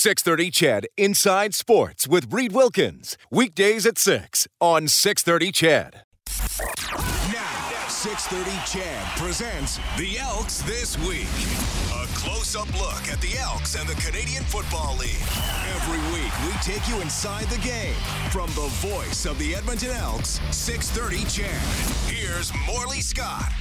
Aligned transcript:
630 0.00 0.50
CHED 0.50 0.86
Inside 0.96 1.54
Sports 1.54 2.08
with 2.08 2.32
Reed 2.32 2.52
Wilkins. 2.52 3.18
Weekdays 3.30 3.84
at 3.84 3.98
6 3.98 4.48
on 4.58 4.88
630 4.88 5.52
CHED. 5.52 6.04
Now, 7.30 7.86
630 7.86 8.50
CHED 8.64 9.18
presents 9.18 9.78
the 9.98 10.18
Elks 10.18 10.62
This 10.62 10.96
Week. 11.06 11.28
A 11.92 12.06
close-up 12.16 12.72
look 12.80 13.12
at 13.12 13.20
the 13.20 13.36
Elks 13.40 13.74
and 13.78 13.86
the 13.86 14.00
Canadian 14.00 14.42
Football 14.44 14.96
League. 14.96 15.20
Every 15.74 16.00
week, 16.18 16.32
we 16.46 16.52
take 16.62 16.88
you 16.88 16.98
inside 17.02 17.44
the 17.50 17.58
game. 17.58 17.92
From 18.30 18.48
the 18.52 18.70
voice 18.80 19.26
of 19.26 19.38
the 19.38 19.54
Edmonton 19.54 19.90
Elks, 19.90 20.40
630 20.50 21.26
CHED. 21.28 22.10
Here's 22.10 22.50
Morley 22.66 23.02
Scott. 23.02 23.52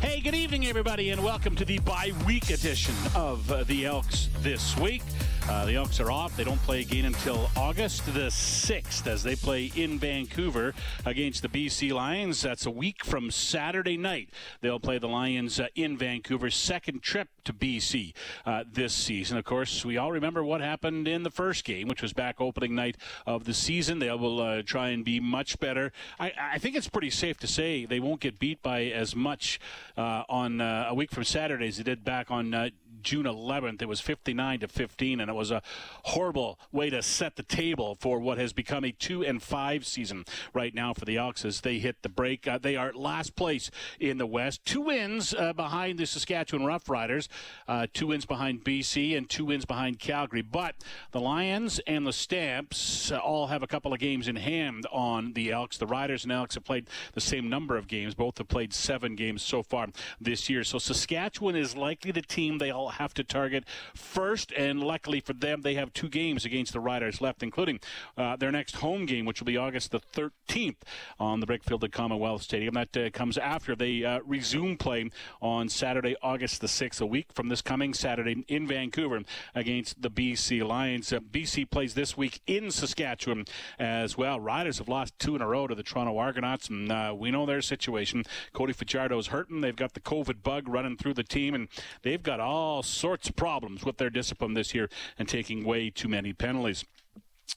Hey, 0.00 0.20
good 0.20 0.34
evening, 0.34 0.66
everybody, 0.66 1.10
and 1.10 1.24
welcome 1.24 1.56
to 1.56 1.64
the 1.64 1.78
bye 1.78 2.12
week 2.26 2.50
edition 2.50 2.94
of 3.14 3.50
uh, 3.50 3.64
the 3.64 3.86
Elks 3.86 4.28
this 4.40 4.76
week. 4.78 5.02
Uh, 5.48 5.64
the 5.64 5.76
Elks 5.76 6.00
are 6.00 6.10
off. 6.10 6.36
They 6.36 6.42
don't 6.42 6.60
play 6.62 6.80
again 6.80 7.04
until 7.04 7.48
August 7.56 8.04
the 8.06 8.30
6th 8.30 9.06
as 9.06 9.22
they 9.22 9.36
play 9.36 9.70
in 9.76 9.96
Vancouver 9.96 10.74
against 11.04 11.42
the 11.42 11.48
BC 11.48 11.92
Lions. 11.92 12.42
That's 12.42 12.66
a 12.66 12.70
week 12.70 13.04
from 13.04 13.30
Saturday 13.30 13.96
night. 13.96 14.30
They'll 14.60 14.80
play 14.80 14.98
the 14.98 15.06
Lions 15.06 15.60
uh, 15.60 15.68
in 15.76 15.96
Vancouver. 15.96 16.50
Second 16.50 17.00
trip 17.00 17.28
to 17.44 17.52
BC 17.52 18.12
uh, 18.44 18.64
this 18.70 18.92
season. 18.92 19.38
Of 19.38 19.44
course, 19.44 19.84
we 19.84 19.96
all 19.96 20.10
remember 20.10 20.42
what 20.42 20.60
happened 20.60 21.06
in 21.06 21.22
the 21.22 21.30
first 21.30 21.64
game, 21.64 21.86
which 21.86 22.02
was 22.02 22.12
back 22.12 22.40
opening 22.40 22.74
night 22.74 22.96
of 23.24 23.44
the 23.44 23.54
season. 23.54 24.00
They 24.00 24.10
will 24.10 24.40
uh, 24.40 24.62
try 24.62 24.88
and 24.88 25.04
be 25.04 25.20
much 25.20 25.60
better. 25.60 25.92
I, 26.18 26.32
I, 26.54 26.58
think 26.58 26.74
it's 26.74 26.88
pretty 26.88 27.10
safe 27.10 27.38
to 27.38 27.46
say 27.46 27.86
they 27.86 28.00
won't 28.00 28.20
get 28.20 28.40
beat 28.40 28.62
by 28.62 28.86
as 28.86 29.14
much 29.14 29.60
uh, 29.96 30.24
on 30.28 30.60
uh, 30.60 30.86
a 30.88 30.94
week 30.94 31.12
from 31.12 31.22
Saturday 31.22 31.68
as 31.68 31.76
they 31.76 31.84
did 31.84 32.04
back 32.04 32.32
on 32.32 32.72
June 33.02 33.24
11th. 33.24 33.82
It 33.82 33.88
was 33.88 34.00
59 34.00 34.60
to 34.60 34.68
15, 34.68 35.20
and 35.20 35.30
it 35.30 35.34
was 35.34 35.50
a 35.50 35.62
horrible 36.04 36.58
way 36.72 36.90
to 36.90 37.02
set 37.02 37.36
the 37.36 37.42
table 37.42 37.96
for 38.00 38.18
what 38.18 38.38
has 38.38 38.52
become 38.52 38.84
a 38.84 38.92
two 38.92 39.24
and 39.24 39.42
five 39.42 39.86
season 39.86 40.24
right 40.52 40.74
now 40.74 40.92
for 40.92 41.04
the 41.04 41.16
Elks 41.16 41.44
as 41.44 41.60
they 41.60 41.78
hit 41.78 42.02
the 42.02 42.08
break. 42.08 42.46
Uh, 42.46 42.58
they 42.58 42.76
are 42.76 42.92
last 42.92 43.36
place 43.36 43.70
in 44.00 44.18
the 44.18 44.26
West, 44.26 44.64
two 44.64 44.82
wins 44.82 45.34
uh, 45.34 45.52
behind 45.52 45.98
the 45.98 46.06
Saskatchewan 46.06 46.66
Roughriders, 46.66 47.28
uh, 47.68 47.86
two 47.92 48.08
wins 48.08 48.26
behind 48.26 48.64
BC, 48.64 49.16
and 49.16 49.28
two 49.28 49.46
wins 49.46 49.64
behind 49.64 49.98
Calgary. 49.98 50.42
But 50.42 50.76
the 51.12 51.20
Lions 51.20 51.78
and 51.86 52.06
the 52.06 52.12
Stamps 52.12 53.12
uh, 53.12 53.18
all 53.18 53.48
have 53.48 53.62
a 53.62 53.66
couple 53.66 53.92
of 53.92 53.98
games 53.98 54.28
in 54.28 54.36
hand 54.36 54.86
on 54.92 55.32
the 55.32 55.52
Elks. 55.52 55.78
The 55.78 55.86
Riders 55.86 56.24
and 56.24 56.32
Elks 56.32 56.54
have 56.54 56.64
played 56.64 56.88
the 57.14 57.20
same 57.20 57.48
number 57.48 57.76
of 57.76 57.88
games. 57.88 58.14
Both 58.14 58.38
have 58.38 58.48
played 58.48 58.72
seven 58.72 59.16
games 59.16 59.42
so 59.42 59.62
far 59.62 59.88
this 60.20 60.48
year. 60.48 60.64
So 60.64 60.78
Saskatchewan 60.78 61.56
is 61.56 61.76
likely 61.76 62.12
the 62.12 62.22
team 62.22 62.58
they 62.58 62.70
all 62.86 62.92
have 62.92 63.14
to 63.14 63.24
target 63.24 63.64
first. 63.94 64.52
And 64.52 64.82
luckily 64.82 65.20
for 65.20 65.32
them, 65.32 65.62
they 65.62 65.74
have 65.74 65.92
two 65.92 66.08
games 66.08 66.44
against 66.44 66.72
the 66.72 66.80
Riders 66.80 67.20
left, 67.20 67.42
including 67.42 67.80
uh, 68.16 68.36
their 68.36 68.52
next 68.52 68.76
home 68.76 69.06
game, 69.06 69.24
which 69.24 69.40
will 69.40 69.46
be 69.46 69.56
August 69.56 69.90
the 69.90 70.00
13th 70.00 70.76
on 71.18 71.40
the 71.40 71.46
Brickfield 71.46 71.82
at 71.82 71.92
Commonwealth 71.92 72.42
Stadium. 72.42 72.74
That 72.74 72.96
uh, 72.96 73.10
comes 73.10 73.36
after 73.38 73.74
they 73.74 74.04
uh, 74.04 74.20
resume 74.24 74.76
play 74.76 75.10
on 75.42 75.68
Saturday, 75.68 76.16
August 76.22 76.60
the 76.60 76.66
6th, 76.66 77.00
a 77.00 77.06
week 77.06 77.32
from 77.32 77.48
this 77.48 77.62
coming 77.62 77.92
Saturday 77.92 78.44
in 78.48 78.66
Vancouver 78.66 79.20
against 79.54 80.00
the 80.00 80.10
BC 80.10 80.66
Lions. 80.66 81.12
Uh, 81.12 81.20
BC 81.20 81.68
plays 81.70 81.94
this 81.94 82.16
week 82.16 82.40
in 82.46 82.70
Saskatchewan 82.70 83.44
as 83.78 84.16
well. 84.16 84.38
Riders 84.38 84.78
have 84.78 84.88
lost 84.88 85.18
two 85.18 85.34
in 85.34 85.42
a 85.42 85.46
row 85.46 85.66
to 85.66 85.74
the 85.74 85.82
Toronto 85.82 86.16
Argonauts, 86.18 86.68
and 86.68 86.90
uh, 86.92 87.14
we 87.16 87.30
know 87.30 87.46
their 87.46 87.62
situation. 87.62 88.24
Cody 88.52 88.72
Fajardo's 88.72 89.28
hurting. 89.28 89.60
They've 89.60 89.74
got 89.74 89.94
the 89.94 90.00
COVID 90.00 90.42
bug 90.42 90.68
running 90.68 90.96
through 90.96 91.14
the 91.14 91.24
team, 91.24 91.54
and 91.54 91.68
they've 92.02 92.22
got 92.22 92.40
all 92.40 92.65
sorts 92.82 93.28
of 93.28 93.36
problems 93.36 93.84
with 93.84 93.98
their 93.98 94.10
discipline 94.10 94.54
this 94.54 94.74
year 94.74 94.88
and 95.18 95.28
taking 95.28 95.64
way 95.64 95.90
too 95.90 96.08
many 96.08 96.32
penalties. 96.32 96.84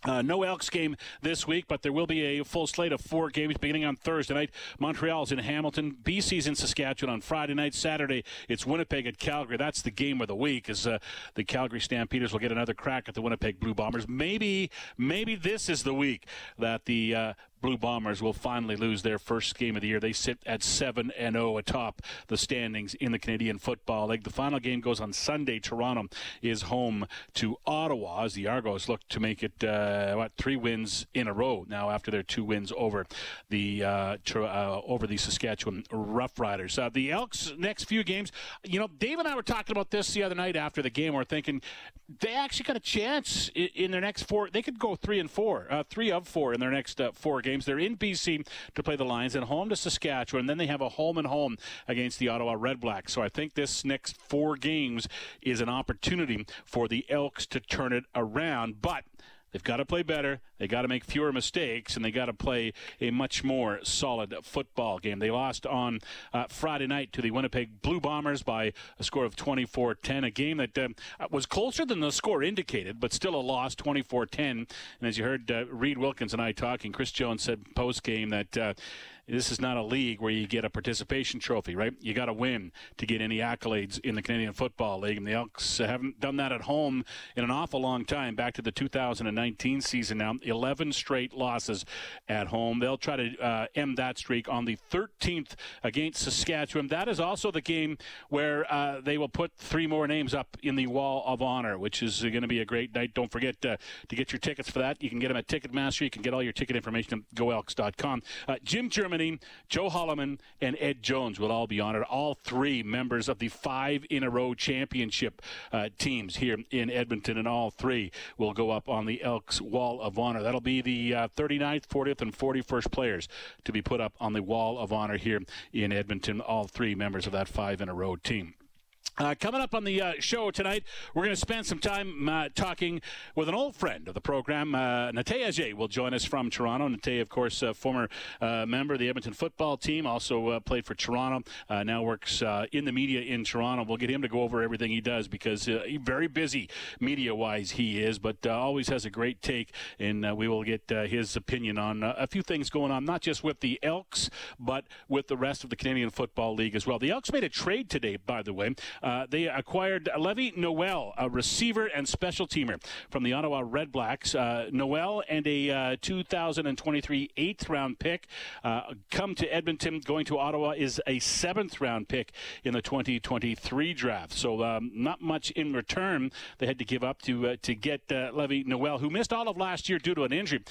Uh, 0.05 0.21
no 0.21 0.43
Elks 0.43 0.69
game 0.69 0.95
this 1.21 1.45
week, 1.45 1.65
but 1.67 1.81
there 1.81 1.91
will 1.91 2.07
be 2.07 2.21
a 2.39 2.45
full 2.45 2.67
slate 2.67 2.93
of 2.93 3.01
four 3.01 3.29
games 3.29 3.57
beginning 3.57 3.83
on 3.83 3.95
Thursday 3.95 4.33
night. 4.33 4.51
Montreal's 4.79 5.31
in 5.31 5.39
Hamilton, 5.39 5.97
BC's 6.03 6.47
in 6.47 6.55
Saskatchewan 6.55 7.13
on 7.13 7.21
Friday 7.21 7.53
night. 7.53 7.73
Saturday, 7.73 8.23
it's 8.47 8.65
Winnipeg 8.65 9.07
at 9.07 9.17
Calgary. 9.17 9.57
That's 9.57 9.81
the 9.81 9.91
game 9.91 10.21
of 10.21 10.27
the 10.27 10.35
week. 10.35 10.69
As 10.69 10.87
uh, 10.87 10.99
the 11.35 11.43
Calgary 11.43 11.81
Stampeders 11.81 12.31
will 12.31 12.39
get 12.39 12.51
another 12.51 12.73
crack 12.73 13.09
at 13.09 13.15
the 13.15 13.21
Winnipeg 13.21 13.59
Blue 13.59 13.73
Bombers. 13.73 14.07
Maybe, 14.07 14.69
maybe 14.97 15.35
this 15.35 15.67
is 15.67 15.83
the 15.83 15.93
week 15.93 16.27
that 16.57 16.85
the 16.85 17.15
uh, 17.15 17.33
Blue 17.61 17.77
Bombers 17.77 18.21
will 18.21 18.33
finally 18.33 18.75
lose 18.75 19.01
their 19.01 19.19
first 19.19 19.57
game 19.57 19.75
of 19.75 19.81
the 19.81 19.87
year. 19.89 19.99
They 19.99 20.13
sit 20.13 20.39
at 20.45 20.63
7 20.63 21.11
and 21.17 21.35
0 21.35 21.57
atop 21.57 22.01
the 22.27 22.37
standings 22.37 22.93
in 22.95 23.11
the 23.11 23.19
Canadian 23.19 23.59
Football 23.59 24.07
League. 24.07 24.23
The 24.23 24.29
final 24.29 24.59
game 24.59 24.79
goes 24.81 25.01
on 25.01 25.13
Sunday. 25.13 25.59
Toronto 25.59 26.07
is 26.41 26.63
home 26.63 27.05
to 27.35 27.57
Ottawa 27.65 28.23
as 28.23 28.33
the 28.33 28.47
Argos 28.47 28.87
look 28.87 29.01
to 29.09 29.19
make 29.19 29.43
it 29.43 29.63
uh, 29.63 30.15
what 30.15 30.31
three 30.37 30.55
wins 30.55 31.05
in 31.13 31.27
a 31.27 31.33
row 31.33 31.65
now 31.67 31.89
after 31.89 32.11
their 32.11 32.23
two 32.23 32.43
wins 32.43 32.71
over 32.77 33.05
the 33.49 33.83
uh, 33.83 34.17
uh, 34.35 34.81
over 34.85 35.05
the 35.05 35.17
Saskatchewan 35.17 35.83
Roughriders. 35.91 36.81
Uh, 36.81 36.89
the 36.89 37.11
Elks 37.11 37.53
next 37.57 37.85
few 37.85 38.03
games, 38.03 38.31
you 38.63 38.79
know, 38.79 38.87
Dave 38.87 39.19
and 39.19 39.27
I 39.27 39.35
were 39.35 39.43
talking 39.43 39.75
about 39.75 39.91
this 39.91 40.13
the 40.13 40.23
other 40.23 40.35
night 40.35 40.55
after 40.55 40.81
the 40.81 40.89
game. 40.89 41.13
We're 41.13 41.23
thinking 41.23 41.61
they 42.21 42.33
actually 42.33 42.63
got 42.63 42.75
a 42.75 42.81
chance 42.81 43.49
in, 43.53 43.69
in 43.75 43.91
their 43.91 44.01
next 44.01 44.23
four. 44.23 44.49
They 44.49 44.61
could 44.61 44.79
go 44.79 44.95
three 44.95 45.19
and 45.19 45.29
four, 45.29 45.67
uh, 45.69 45.83
three 45.89 46.11
of 46.11 46.27
four 46.27 46.53
in 46.53 46.59
their 46.59 46.71
next 46.71 47.01
uh, 47.01 47.11
four 47.11 47.41
games 47.41 47.48
games. 47.49 47.65
They're 47.65 47.79
in 47.79 47.97
BC 47.97 48.47
to 48.75 48.83
play 48.83 48.95
the 48.95 49.05
Lions 49.05 49.35
and 49.35 49.45
home 49.45 49.69
to 49.69 49.75
Saskatchewan. 49.75 50.41
And 50.41 50.49
then 50.49 50.57
they 50.57 50.67
have 50.67 50.81
a 50.81 50.89
home 50.89 51.17
and 51.17 51.27
home 51.27 51.57
against 51.87 52.19
the 52.19 52.29
Ottawa 52.29 52.55
Redblacks. 52.55 53.09
So 53.09 53.21
I 53.21 53.29
think 53.29 53.53
this 53.53 53.83
next 53.83 54.17
four 54.17 54.55
games 54.55 55.07
is 55.41 55.61
an 55.61 55.69
opportunity 55.69 56.45
for 56.65 56.87
the 56.87 57.05
Elks 57.09 57.45
to 57.47 57.59
turn 57.59 57.93
it 57.93 58.05
around. 58.15 58.81
But 58.81 59.03
They've 59.51 59.63
got 59.63 59.77
to 59.77 59.85
play 59.85 60.03
better. 60.03 60.41
They 60.57 60.67
got 60.67 60.83
to 60.83 60.87
make 60.87 61.03
fewer 61.03 61.31
mistakes, 61.31 61.95
and 61.95 62.03
they 62.03 62.11
got 62.11 62.25
to 62.25 62.33
play 62.33 62.73
a 63.01 63.11
much 63.11 63.43
more 63.43 63.79
solid 63.83 64.35
football 64.43 64.99
game. 64.99 65.19
They 65.19 65.31
lost 65.31 65.65
on 65.65 65.99
uh, 66.33 66.45
Friday 66.49 66.87
night 66.87 67.13
to 67.13 67.21
the 67.21 67.31
Winnipeg 67.31 67.81
Blue 67.81 67.99
Bombers 67.99 68.43
by 68.43 68.73
a 68.99 69.03
score 69.03 69.25
of 69.25 69.35
24-10, 69.35 70.25
a 70.25 70.29
game 70.29 70.57
that 70.57 70.77
uh, 70.77 70.89
was 71.31 71.45
closer 71.45 71.85
than 71.85 71.99
the 71.99 72.11
score 72.11 72.43
indicated, 72.43 72.99
but 72.99 73.13
still 73.13 73.35
a 73.35 73.41
loss, 73.41 73.75
24-10. 73.75 74.39
And 74.39 74.67
as 75.01 75.17
you 75.17 75.23
heard 75.23 75.49
uh, 75.49 75.65
Reed 75.67 75.97
Wilkins 75.97 76.33
and 76.33 76.41
I 76.41 76.51
talking, 76.51 76.91
Chris 76.91 77.11
Jones 77.11 77.43
said 77.43 77.63
post 77.75 78.03
game 78.03 78.29
that 78.29 78.57
uh, 78.57 78.73
this 79.29 79.51
is 79.51 79.61
not 79.61 79.77
a 79.77 79.83
league 79.83 80.21
where 80.21 80.31
you 80.31 80.47
get 80.47 80.65
a 80.65 80.69
participation 80.69 81.39
trophy, 81.39 81.75
right? 81.75 81.93
You 82.01 82.13
got 82.13 82.25
to 82.25 82.33
win 82.33 82.71
to 82.97 83.05
get 83.05 83.21
any 83.21 83.37
accolades 83.37 83.99
in 84.03 84.15
the 84.15 84.21
Canadian 84.21 84.53
Football 84.53 85.01
League, 85.01 85.17
and 85.17 85.27
the 85.27 85.33
Elks 85.33 85.77
haven't 85.77 86.19
done 86.19 86.37
that 86.37 86.51
at 86.51 86.61
home 86.61 87.05
in 87.35 87.43
an 87.43 87.51
awful 87.51 87.79
long 87.81 88.05
time. 88.05 88.35
Back 88.35 88.55
to 88.55 88.61
the 88.61 88.71
2019 88.71 89.81
season 89.81 90.17
now, 90.17 90.35
11 90.41 90.93
straight 90.93 91.33
losses 91.33 91.85
at 92.27 92.47
home. 92.47 92.79
They'll 92.79 92.97
try 92.97 93.17
to 93.17 93.37
uh, 93.37 93.67
end 93.75 93.97
that 93.97 94.17
streak 94.17 94.49
on 94.49 94.65
the 94.65 94.77
13th 94.91 95.53
against 95.83 96.23
Saskatchewan. 96.23 96.87
That 96.87 97.07
is 97.07 97.19
also 97.19 97.51
the 97.51 97.61
game 97.61 97.97
where 98.29 98.71
uh, 98.71 99.01
they 99.01 99.17
will 99.17 99.29
put 99.29 99.51
three 99.57 99.85
more 99.87 100.07
names 100.07 100.33
up 100.33 100.57
in 100.63 100.75
the 100.75 100.87
Wall 100.87 101.23
of 101.25 101.41
Honor, 101.41 101.77
which 101.77 102.01
is 102.01 102.21
going 102.21 102.41
to 102.41 102.47
be 102.47 102.61
a 102.61 102.65
great 102.65 102.95
night. 102.95 103.13
Don't 103.13 103.31
forget 103.31 103.63
uh, 103.63 103.77
to 104.07 104.15
get 104.15 104.31
your 104.31 104.39
tickets 104.39 104.69
for 104.69 104.79
that. 104.79 105.01
You 105.03 105.09
can 105.09 105.19
get 105.19 105.27
them 105.27 105.37
at 105.37 105.47
Ticketmaster. 105.47 106.01
You 106.01 106.09
can 106.09 106.23
get 106.23 106.33
all 106.33 106.41
your 106.41 106.53
ticket 106.53 106.75
information 106.75 107.13
at 107.13 107.35
goelks.com. 107.35 108.23
Uh, 108.47 108.55
Jim 108.63 108.89
Germany 108.89 109.18
Joe 109.67 109.89
Hollimon, 109.89 110.39
and 110.61 110.77
Ed 110.79 111.03
Jones 111.03 111.39
will 111.39 111.51
all 111.51 111.67
be 111.67 111.79
honored. 111.79 112.03
All 112.03 112.35
three 112.35 112.83
members 112.83 113.27
of 113.27 113.39
the 113.39 113.49
five 113.49 114.05
in 114.09 114.23
a 114.23 114.29
row 114.29 114.53
championship 114.53 115.41
uh, 115.73 115.89
teams 115.97 116.37
here 116.37 116.57
in 116.71 116.89
Edmonton, 116.89 117.37
and 117.37 117.47
all 117.47 117.69
three 117.69 118.11
will 118.37 118.53
go 118.53 118.71
up 118.71 118.87
on 118.87 119.05
the 119.05 119.21
Elks 119.21 119.59
Wall 119.59 120.01
of 120.01 120.17
Honor. 120.17 120.41
That'll 120.41 120.61
be 120.61 120.81
the 120.81 121.13
uh, 121.13 121.27
39th, 121.35 121.87
40th, 121.87 122.21
and 122.21 122.37
41st 122.37 122.91
players 122.91 123.27
to 123.65 123.71
be 123.73 123.81
put 123.81 123.99
up 123.99 124.13
on 124.19 124.33
the 124.33 124.41
Wall 124.41 124.79
of 124.79 124.93
Honor 124.93 125.17
here 125.17 125.41
in 125.73 125.91
Edmonton. 125.91 126.39
All 126.39 126.67
three 126.67 126.95
members 126.95 127.25
of 127.25 127.33
that 127.33 127.49
five 127.49 127.81
in 127.81 127.89
a 127.89 127.93
row 127.93 128.15
team. 128.15 128.53
Uh, 129.17 129.35
coming 129.37 129.59
up 129.59 129.75
on 129.75 129.83
the 129.83 130.01
uh, 130.01 130.13
show 130.19 130.49
tonight, 130.49 130.83
we're 131.13 131.23
going 131.23 131.35
to 131.35 131.39
spend 131.39 131.65
some 131.65 131.79
time 131.79 132.29
uh, 132.29 132.47
talking 132.55 133.01
with 133.35 133.49
an 133.49 133.55
old 133.55 133.75
friend 133.75 134.07
of 134.07 134.13
the 134.13 134.21
program. 134.21 134.73
Uh, 134.73 135.11
Adjei 135.11 135.73
will 135.73 135.89
join 135.89 136.13
us 136.13 136.23
from 136.23 136.49
Toronto. 136.49 136.87
Natey, 136.87 137.19
of 137.19 137.27
course, 137.27 137.61
uh, 137.61 137.73
former 137.73 138.07
uh, 138.39 138.65
member 138.65 138.93
of 138.93 138.99
the 138.99 139.09
Edmonton 139.09 139.33
football 139.33 139.75
team, 139.75 140.05
also 140.05 140.49
uh, 140.49 140.59
played 140.61 140.85
for 140.85 140.95
Toronto, 140.95 141.43
now 141.69 142.01
works 142.01 142.41
in 142.71 142.85
the 142.85 142.93
media 142.93 143.21
in 143.21 143.43
Toronto. 143.43 143.83
We'll 143.83 143.97
get 143.97 144.09
him 144.09 144.21
to 144.21 144.29
go 144.29 144.41
over 144.41 144.61
everything 144.61 144.91
he 144.91 145.01
does 145.01 145.27
because 145.27 145.67
very 146.01 146.27
busy 146.27 146.69
media-wise 147.01 147.71
he 147.71 148.01
is, 148.01 148.19
but 148.19 148.45
always 148.47 148.87
has 148.87 149.03
a 149.03 149.09
great 149.09 149.41
take, 149.41 149.73
and 149.99 150.37
we 150.37 150.47
will 150.47 150.63
get 150.63 150.89
his 150.89 151.35
opinion 151.35 151.77
on 151.77 152.03
a 152.03 152.27
few 152.27 152.41
things 152.41 152.69
going 152.69 152.91
on, 152.91 153.03
not 153.03 153.21
just 153.21 153.43
with 153.43 153.59
the 153.59 153.79
Elks, 153.83 154.29
but 154.57 154.85
with 155.09 155.27
the 155.27 155.37
rest 155.37 155.65
of 155.65 155.69
the 155.69 155.75
Canadian 155.75 156.09
Football 156.09 156.55
League 156.55 156.75
as 156.75 156.87
well. 156.87 156.99
The 156.99 157.11
Elks 157.11 157.33
made 157.33 157.43
a 157.43 157.49
trade 157.49 157.89
today, 157.89 158.15
by 158.15 158.41
the 158.41 158.53
way. 158.53 158.75
Uh, 159.09 159.25
they 159.27 159.47
acquired 159.47 160.07
Llevi 160.15 160.55
Noel, 160.55 161.15
a 161.17 161.27
receiver 161.27 161.87
and 161.87 162.07
special 162.07 162.45
teamer 162.45 162.79
from 163.09 163.23
the 163.23 163.33
Ottawa 163.33 163.63
Red 163.65 163.91
Blacks. 163.91 164.35
Uh, 164.35 164.69
Noel 164.71 165.23
and 165.27 165.47
a 165.47 165.71
uh, 165.71 165.95
2023 165.99 167.31
eighth 167.35 167.69
round 167.69 167.97
pick 167.97 168.27
uh, 168.63 168.81
come 169.09 169.33
to 169.33 169.51
Edmonton. 169.51 169.99
Going 169.99 170.25
to 170.25 170.37
Ottawa 170.37 170.75
is 170.77 171.01
a 171.07 171.17
seventh 171.17 171.81
round 171.81 172.07
pick 172.07 172.33
in 172.63 172.73
the 172.73 172.83
2023 172.83 173.95
draft. 173.95 174.33
So 174.33 174.63
um, 174.63 174.91
not 174.93 175.23
much 175.23 175.49
in 175.51 175.73
return 175.73 176.31
they 176.59 176.67
had 176.67 176.77
to 176.77 176.85
give 176.85 177.03
up 177.03 177.23
to 177.23 177.57
to 177.57 177.73
get 177.73 178.07
Llevi 178.09 178.63
Noel, 178.67 178.99
who 178.99 179.09
missed 179.09 179.33
all 179.33 179.47
of 179.47 179.57
last 179.57 179.89
year 179.89 179.97
due 179.97 180.13
to 180.13 180.23
an 180.23 180.31
injury. 180.31 180.63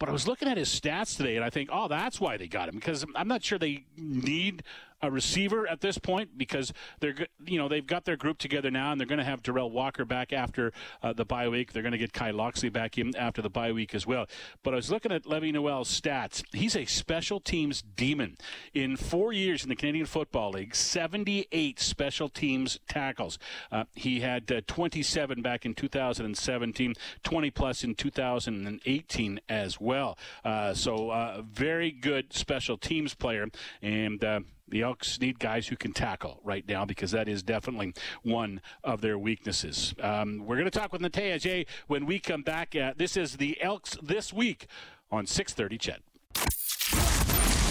But 0.00 0.08
I 0.08 0.12
was 0.12 0.26
looking 0.26 0.48
at 0.48 0.56
his 0.56 0.68
stats 0.68 1.16
today, 1.16 1.36
and 1.36 1.44
I 1.44 1.50
think, 1.50 1.70
oh, 1.72 1.86
that's 1.86 2.20
why 2.20 2.36
they 2.36 2.48
got 2.48 2.68
him 2.68 2.74
because 2.74 3.04
I'm 3.14 3.28
not 3.28 3.44
sure 3.44 3.58
they 3.58 3.84
need 3.96 4.64
a 5.04 5.10
receiver 5.10 5.68
at 5.68 5.80
this 5.80 5.98
point 5.98 6.36
because 6.36 6.72
they're 7.00 7.14
you 7.44 7.58
know 7.58 7.68
they've 7.68 7.86
got 7.86 8.04
their 8.04 8.16
group 8.16 8.38
together 8.38 8.70
now 8.70 8.92
and 8.92 9.00
they're 9.00 9.06
going 9.06 9.18
to 9.18 9.24
have 9.24 9.42
Derel 9.42 9.70
Walker 9.70 10.04
back 10.04 10.32
after 10.32 10.72
uh, 11.02 11.12
the 11.12 11.24
bye 11.24 11.48
week. 11.48 11.72
They're 11.72 11.82
going 11.82 11.92
to 11.92 11.98
get 11.98 12.12
Kai 12.12 12.30
Locksley 12.30 12.68
back 12.68 12.98
in 12.98 13.14
after 13.16 13.42
the 13.42 13.50
bye 13.50 13.72
week 13.72 13.94
as 13.94 14.06
well. 14.06 14.26
But 14.62 14.74
I 14.74 14.76
was 14.76 14.90
looking 14.90 15.12
at 15.12 15.24
Llevi 15.24 15.52
Noel's 15.52 16.00
stats. 16.00 16.42
He's 16.52 16.76
a 16.76 16.84
special 16.84 17.40
teams 17.40 17.82
demon. 17.82 18.36
In 18.72 18.96
four 18.96 19.32
years 19.32 19.62
in 19.62 19.68
the 19.68 19.76
Canadian 19.76 20.06
Football 20.06 20.52
League, 20.52 20.74
78 20.74 21.78
special 21.80 22.28
teams 22.28 22.78
tackles. 22.88 23.38
Uh, 23.70 23.84
he 23.94 24.20
had 24.20 24.50
uh, 24.50 24.60
27 24.66 25.42
back 25.42 25.66
in 25.66 25.74
2017, 25.74 26.94
20 27.22 27.50
plus 27.50 27.84
in 27.84 27.94
2018 27.94 29.40
as 29.48 29.80
well. 29.80 30.18
Uh, 30.44 30.72
so 30.74 31.10
uh, 31.10 31.42
very 31.42 31.90
good 31.90 32.32
special 32.32 32.76
teams 32.76 33.14
player 33.14 33.46
and 33.82 34.24
uh, 34.24 34.40
the 34.68 34.82
Elks 34.82 35.20
need 35.20 35.38
guys 35.38 35.68
who 35.68 35.76
can 35.76 35.92
tackle 35.92 36.40
right 36.42 36.66
now 36.68 36.84
because 36.84 37.10
that 37.10 37.28
is 37.28 37.42
definitely 37.42 37.94
one 38.22 38.60
of 38.82 39.00
their 39.00 39.18
weaknesses. 39.18 39.94
Um, 40.00 40.44
we're 40.46 40.56
going 40.56 40.70
to 40.70 40.78
talk 40.78 40.92
with 40.92 41.02
Natey 41.02 41.34
Adjei 41.34 41.66
when 41.86 42.06
we 42.06 42.18
come 42.18 42.42
back. 42.42 42.74
Uh, 42.74 42.92
this 42.96 43.16
is 43.16 43.36
the 43.36 43.60
Elks 43.60 43.96
this 44.02 44.32
week 44.32 44.66
on 45.10 45.26
6:30. 45.26 45.78
CHED. 45.78 46.00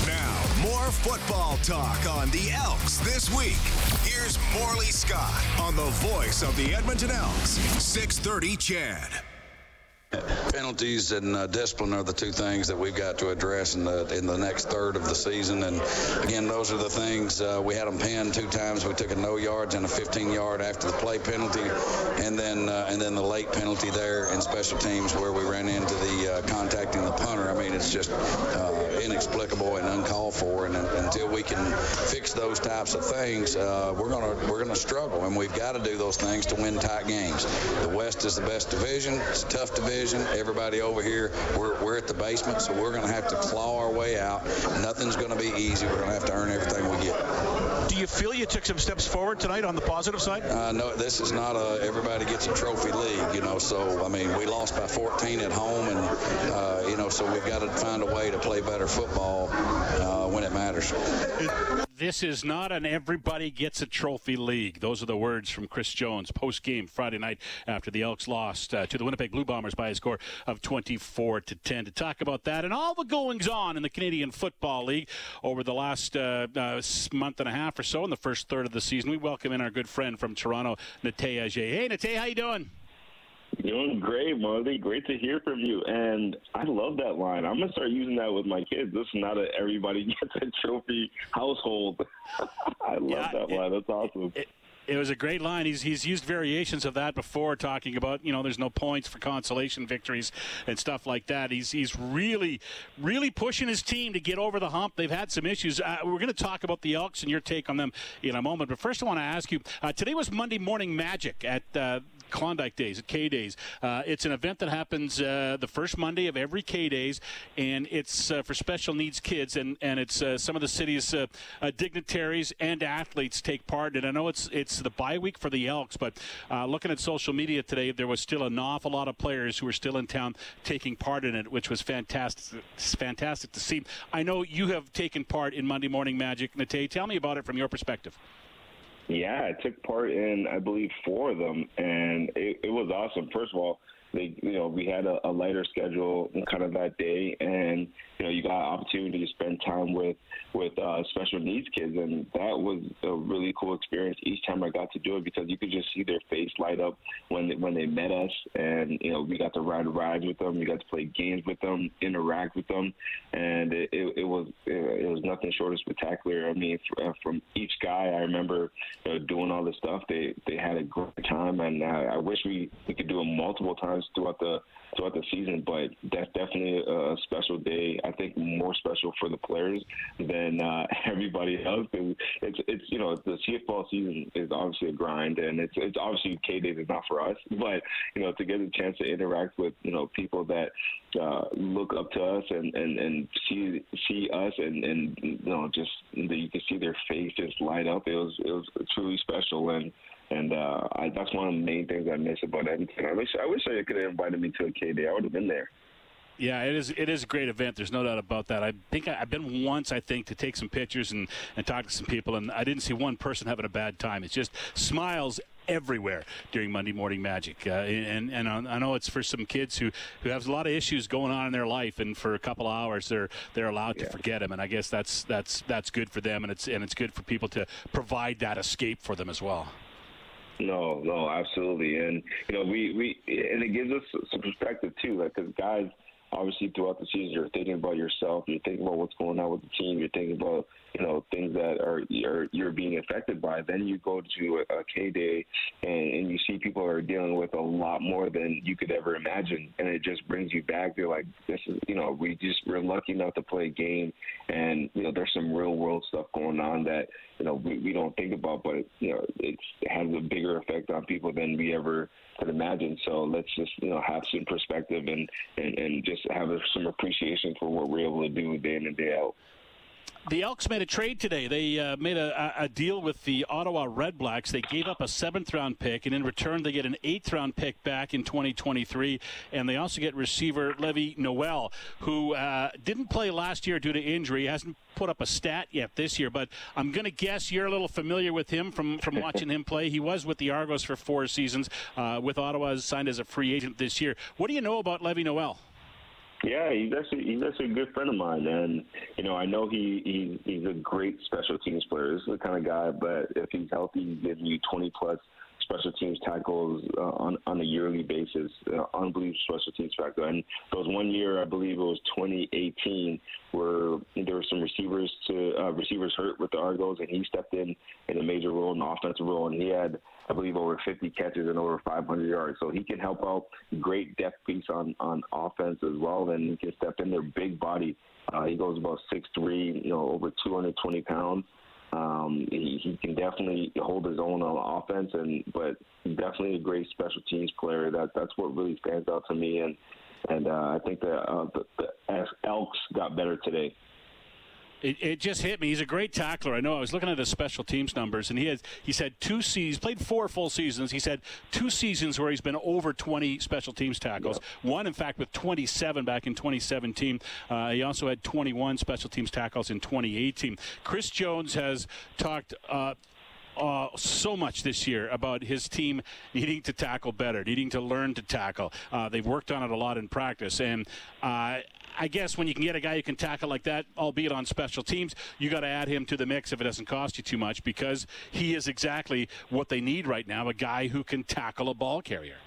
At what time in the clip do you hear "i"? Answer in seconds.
27.50-27.56, 54.04-54.08, 86.56-86.64, 92.82-92.96, 109.02-109.06, 124.06-124.12, 134.12-134.24, 139.50-139.62, 140.52-140.60, 154.64-154.70, 166.50-166.54, 168.16-168.20, 171.84-172.04, 172.14-172.18, 178.04-178.12, 200.94-201.10, 202.12-202.18, 203.06-203.14, 203.42-203.46, 203.68-203.84, 205.08-205.14, 208.64-208.74, 209.08-209.14, 209.92-210.00, 212.52-212.64, 218.50-218.80, 224.62-224.68, 299.36-299.46, 311.42-311.46, 320.30-320.34, 340.50-340.80, 346.54-346.60, 346.76-346.82, 371.98-372.08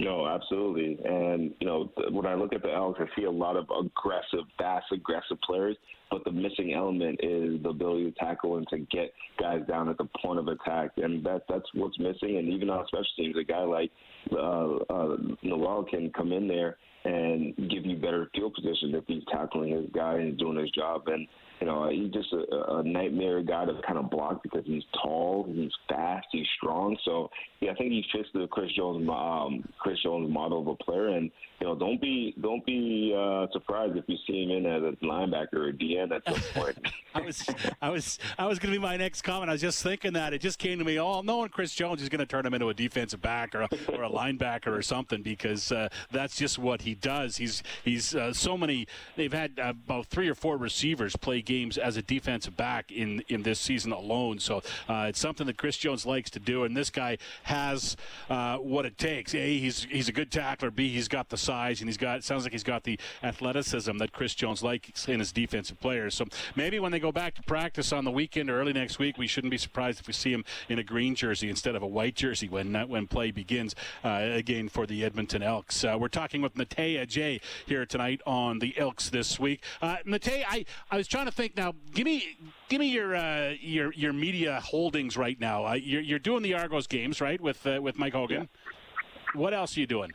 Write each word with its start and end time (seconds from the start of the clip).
No, 0.00 0.26
absolutely. 0.26 0.98
And, 1.04 1.52
you 1.60 1.66
know, 1.66 1.92
when 2.10 2.24
I 2.24 2.34
look 2.34 2.54
at 2.54 2.62
the 2.62 2.72
Elks, 2.72 2.98
I 3.00 3.06
see 3.14 3.26
a 3.26 3.30
lot 3.30 3.56
of 3.56 3.66
aggressive, 3.68 4.46
fast, 4.56 4.86
aggressive 4.92 5.36
players, 5.44 5.76
but 6.10 6.24
the 6.24 6.30
missing 6.30 6.72
element 6.72 7.20
is 7.22 7.62
the 7.62 7.68
ability 7.68 8.10
to 8.10 8.18
tackle 8.18 8.56
and 8.56 8.66
to 8.68 8.78
get 8.78 9.12
guys 9.38 9.60
down 9.68 9.90
at 9.90 9.98
the 9.98 10.08
point 10.22 10.38
of 10.38 10.48
attack. 10.48 10.92
And 10.96 11.22
that 11.26 11.42
that's 11.50 11.66
what's 11.74 11.98
missing. 11.98 12.38
And 12.38 12.48
even 12.48 12.70
on 12.70 12.86
special 12.86 13.04
teams, 13.16 13.36
a 13.38 13.44
guy 13.44 13.60
like 13.60 13.90
uh, 14.32 14.76
uh, 14.88 15.16
Noel 15.42 15.84
can 15.84 16.10
come 16.12 16.32
in 16.32 16.48
there 16.48 16.78
and 17.04 17.54
give 17.68 17.84
you 17.84 17.96
better 17.96 18.30
field 18.34 18.54
position 18.54 18.94
if 18.94 19.04
he's 19.06 19.22
tackling 19.30 19.72
his 19.72 19.90
guy 19.94 20.14
and 20.14 20.38
doing 20.38 20.58
his 20.58 20.70
job. 20.70 21.08
And 21.08 21.28
you 21.60 21.66
know, 21.66 21.90
he's 21.90 22.10
just 22.10 22.32
a, 22.32 22.76
a 22.78 22.82
nightmare 22.82 23.42
guy 23.42 23.66
to 23.66 23.78
kind 23.86 23.98
of 23.98 24.10
block 24.10 24.42
because 24.42 24.64
he's 24.64 24.82
tall, 25.02 25.46
he's 25.46 25.70
fast, 25.88 26.26
he's 26.32 26.46
strong. 26.56 26.96
So 27.04 27.30
yeah, 27.60 27.72
I 27.72 27.74
think 27.74 27.90
he 27.90 28.04
fits 28.12 28.28
the 28.32 28.46
Chris 28.46 28.72
Jones 28.72 29.06
um, 29.10 29.68
Chris 29.78 29.98
Jones 30.02 30.32
model 30.32 30.60
of 30.62 30.66
a 30.68 30.76
player. 30.76 31.08
And 31.08 31.30
you 31.60 31.66
know, 31.66 31.74
don't 31.74 32.00
be 32.00 32.34
don't 32.40 32.64
be 32.64 33.14
uh, 33.14 33.46
surprised 33.52 33.96
if 33.96 34.04
you 34.06 34.16
see 34.26 34.44
him 34.44 34.50
in 34.50 34.66
as 34.66 34.82
a 34.82 35.04
linebacker 35.04 35.54
or 35.54 35.72
DN 35.72 36.10
at 36.12 36.22
some 36.24 36.40
point. 36.62 36.78
I 37.14 37.20
was 37.20 37.46
I 37.82 37.90
was 37.90 38.18
I 38.38 38.46
was 38.46 38.58
going 38.58 38.72
to 38.72 38.78
be 38.78 38.82
my 38.82 38.96
next 38.96 39.20
comment. 39.20 39.50
I 39.50 39.52
was 39.52 39.60
just 39.60 39.82
thinking 39.82 40.14
that 40.14 40.32
it 40.32 40.40
just 40.40 40.58
came 40.58 40.78
to 40.78 40.84
me. 40.84 40.98
Oh, 40.98 41.20
knowing 41.20 41.50
Chris 41.50 41.74
Jones 41.74 42.00
is 42.00 42.08
going 42.08 42.20
to 42.20 42.26
turn 42.26 42.46
him 42.46 42.54
into 42.54 42.70
a 42.70 42.74
defensive 42.74 43.20
back 43.20 43.54
or 43.54 43.62
a, 43.62 43.68
or 43.92 44.04
a 44.04 44.10
linebacker 44.10 44.68
or 44.68 44.80
something 44.80 45.22
because 45.22 45.70
uh, 45.70 45.90
that's 46.10 46.36
just 46.36 46.58
what 46.58 46.80
he 46.82 46.94
does. 46.94 47.36
He's 47.36 47.62
he's 47.84 48.14
uh, 48.14 48.32
so 48.32 48.56
many. 48.56 48.86
They've 49.16 49.32
had 49.32 49.58
uh, 49.58 49.70
about 49.70 50.06
three 50.06 50.28
or 50.28 50.34
four 50.34 50.56
receivers 50.56 51.14
play 51.16 51.42
games 51.50 51.76
as 51.76 51.96
a 51.96 52.02
defensive 52.02 52.56
back 52.56 52.92
in 52.92 53.24
in 53.28 53.42
this 53.42 53.58
season 53.58 53.90
alone. 53.90 54.38
So 54.38 54.62
uh, 54.88 55.06
it's 55.08 55.18
something 55.18 55.46
that 55.48 55.56
Chris 55.56 55.76
Jones 55.76 56.06
likes 56.06 56.30
to 56.30 56.38
do, 56.38 56.62
and 56.62 56.76
this 56.76 56.90
guy 56.90 57.18
has 57.42 57.96
uh, 58.28 58.58
what 58.58 58.86
it 58.86 58.96
takes. 58.96 59.34
A, 59.34 59.58
he's 59.58 59.84
he's 59.84 60.08
a 60.08 60.12
good 60.12 60.30
tackler. 60.30 60.70
B, 60.70 60.88
he's 60.88 61.08
got 61.08 61.28
the 61.28 61.36
size, 61.36 61.80
and 61.80 61.88
he's 61.88 61.96
got. 61.96 62.18
It 62.18 62.24
sounds 62.24 62.44
like 62.44 62.52
he's 62.52 62.62
got 62.62 62.84
the 62.84 62.98
athleticism 63.22 63.98
that 63.98 64.12
Chris 64.12 64.34
Jones 64.34 64.62
likes 64.62 65.08
in 65.08 65.18
his 65.18 65.32
defensive 65.32 65.80
players. 65.80 66.14
So 66.14 66.26
maybe 66.54 66.78
when 66.78 66.92
they 66.92 67.00
go 67.00 67.10
back 67.10 67.34
to 67.34 67.42
practice 67.42 67.92
on 67.92 68.04
the 68.04 68.12
weekend 68.12 68.48
or 68.48 68.60
early 68.60 68.72
next 68.72 69.00
week, 69.00 69.18
we 69.18 69.26
shouldn't 69.26 69.50
be 69.50 69.58
surprised 69.58 69.98
if 70.00 70.06
we 70.06 70.12
see 70.12 70.32
him 70.32 70.44
in 70.68 70.78
a 70.78 70.84
green 70.84 71.16
jersey 71.16 71.50
instead 71.50 71.74
of 71.74 71.82
a 71.82 71.86
white 71.86 72.14
jersey 72.14 72.48
when 72.48 72.76
uh, 72.76 72.86
when 72.86 73.08
play 73.08 73.32
begins 73.32 73.74
uh, 74.04 74.20
again 74.42 74.68
for 74.68 74.86
the 74.86 75.04
Edmonton 75.04 75.42
Elks. 75.42 75.82
Uh, 75.82 75.96
we're 75.98 76.08
talking 76.08 76.42
with 76.42 76.54
Natey 76.54 76.94
Adjei 77.02 77.40
here 77.66 77.84
tonight 77.84 78.20
on 78.24 78.60
the 78.60 78.78
Elks 78.78 79.10
this 79.10 79.40
week. 79.40 79.64
Uh, 79.82 79.96
Natey, 80.06 80.44
I 80.48 80.64
I 80.90 80.96
was 80.96 81.08
trying 81.08 81.26
to 81.26 81.32
think 81.32 81.39
now. 81.48 81.74
Give 81.94 82.04
me 82.04 82.36
give 82.68 82.80
me 82.80 82.88
your 82.88 83.16
uh, 83.16 83.54
your 83.60 83.92
your 83.94 84.12
media 84.12 84.60
holdings 84.60 85.16
right 85.16 85.38
now. 85.40 85.66
Uh, 85.66 85.74
you're, 85.74 86.00
you're 86.02 86.18
doing 86.18 86.42
the 86.42 86.54
Argos 86.54 86.86
games, 86.86 87.20
right, 87.20 87.40
with 87.40 87.66
uh, 87.66 87.80
with 87.82 87.98
Mike 87.98 88.12
Hogan. 88.12 88.42
Yeah. 88.42 89.40
What 89.40 89.54
else 89.54 89.76
are 89.76 89.80
you 89.80 89.86
doing? 89.86 90.12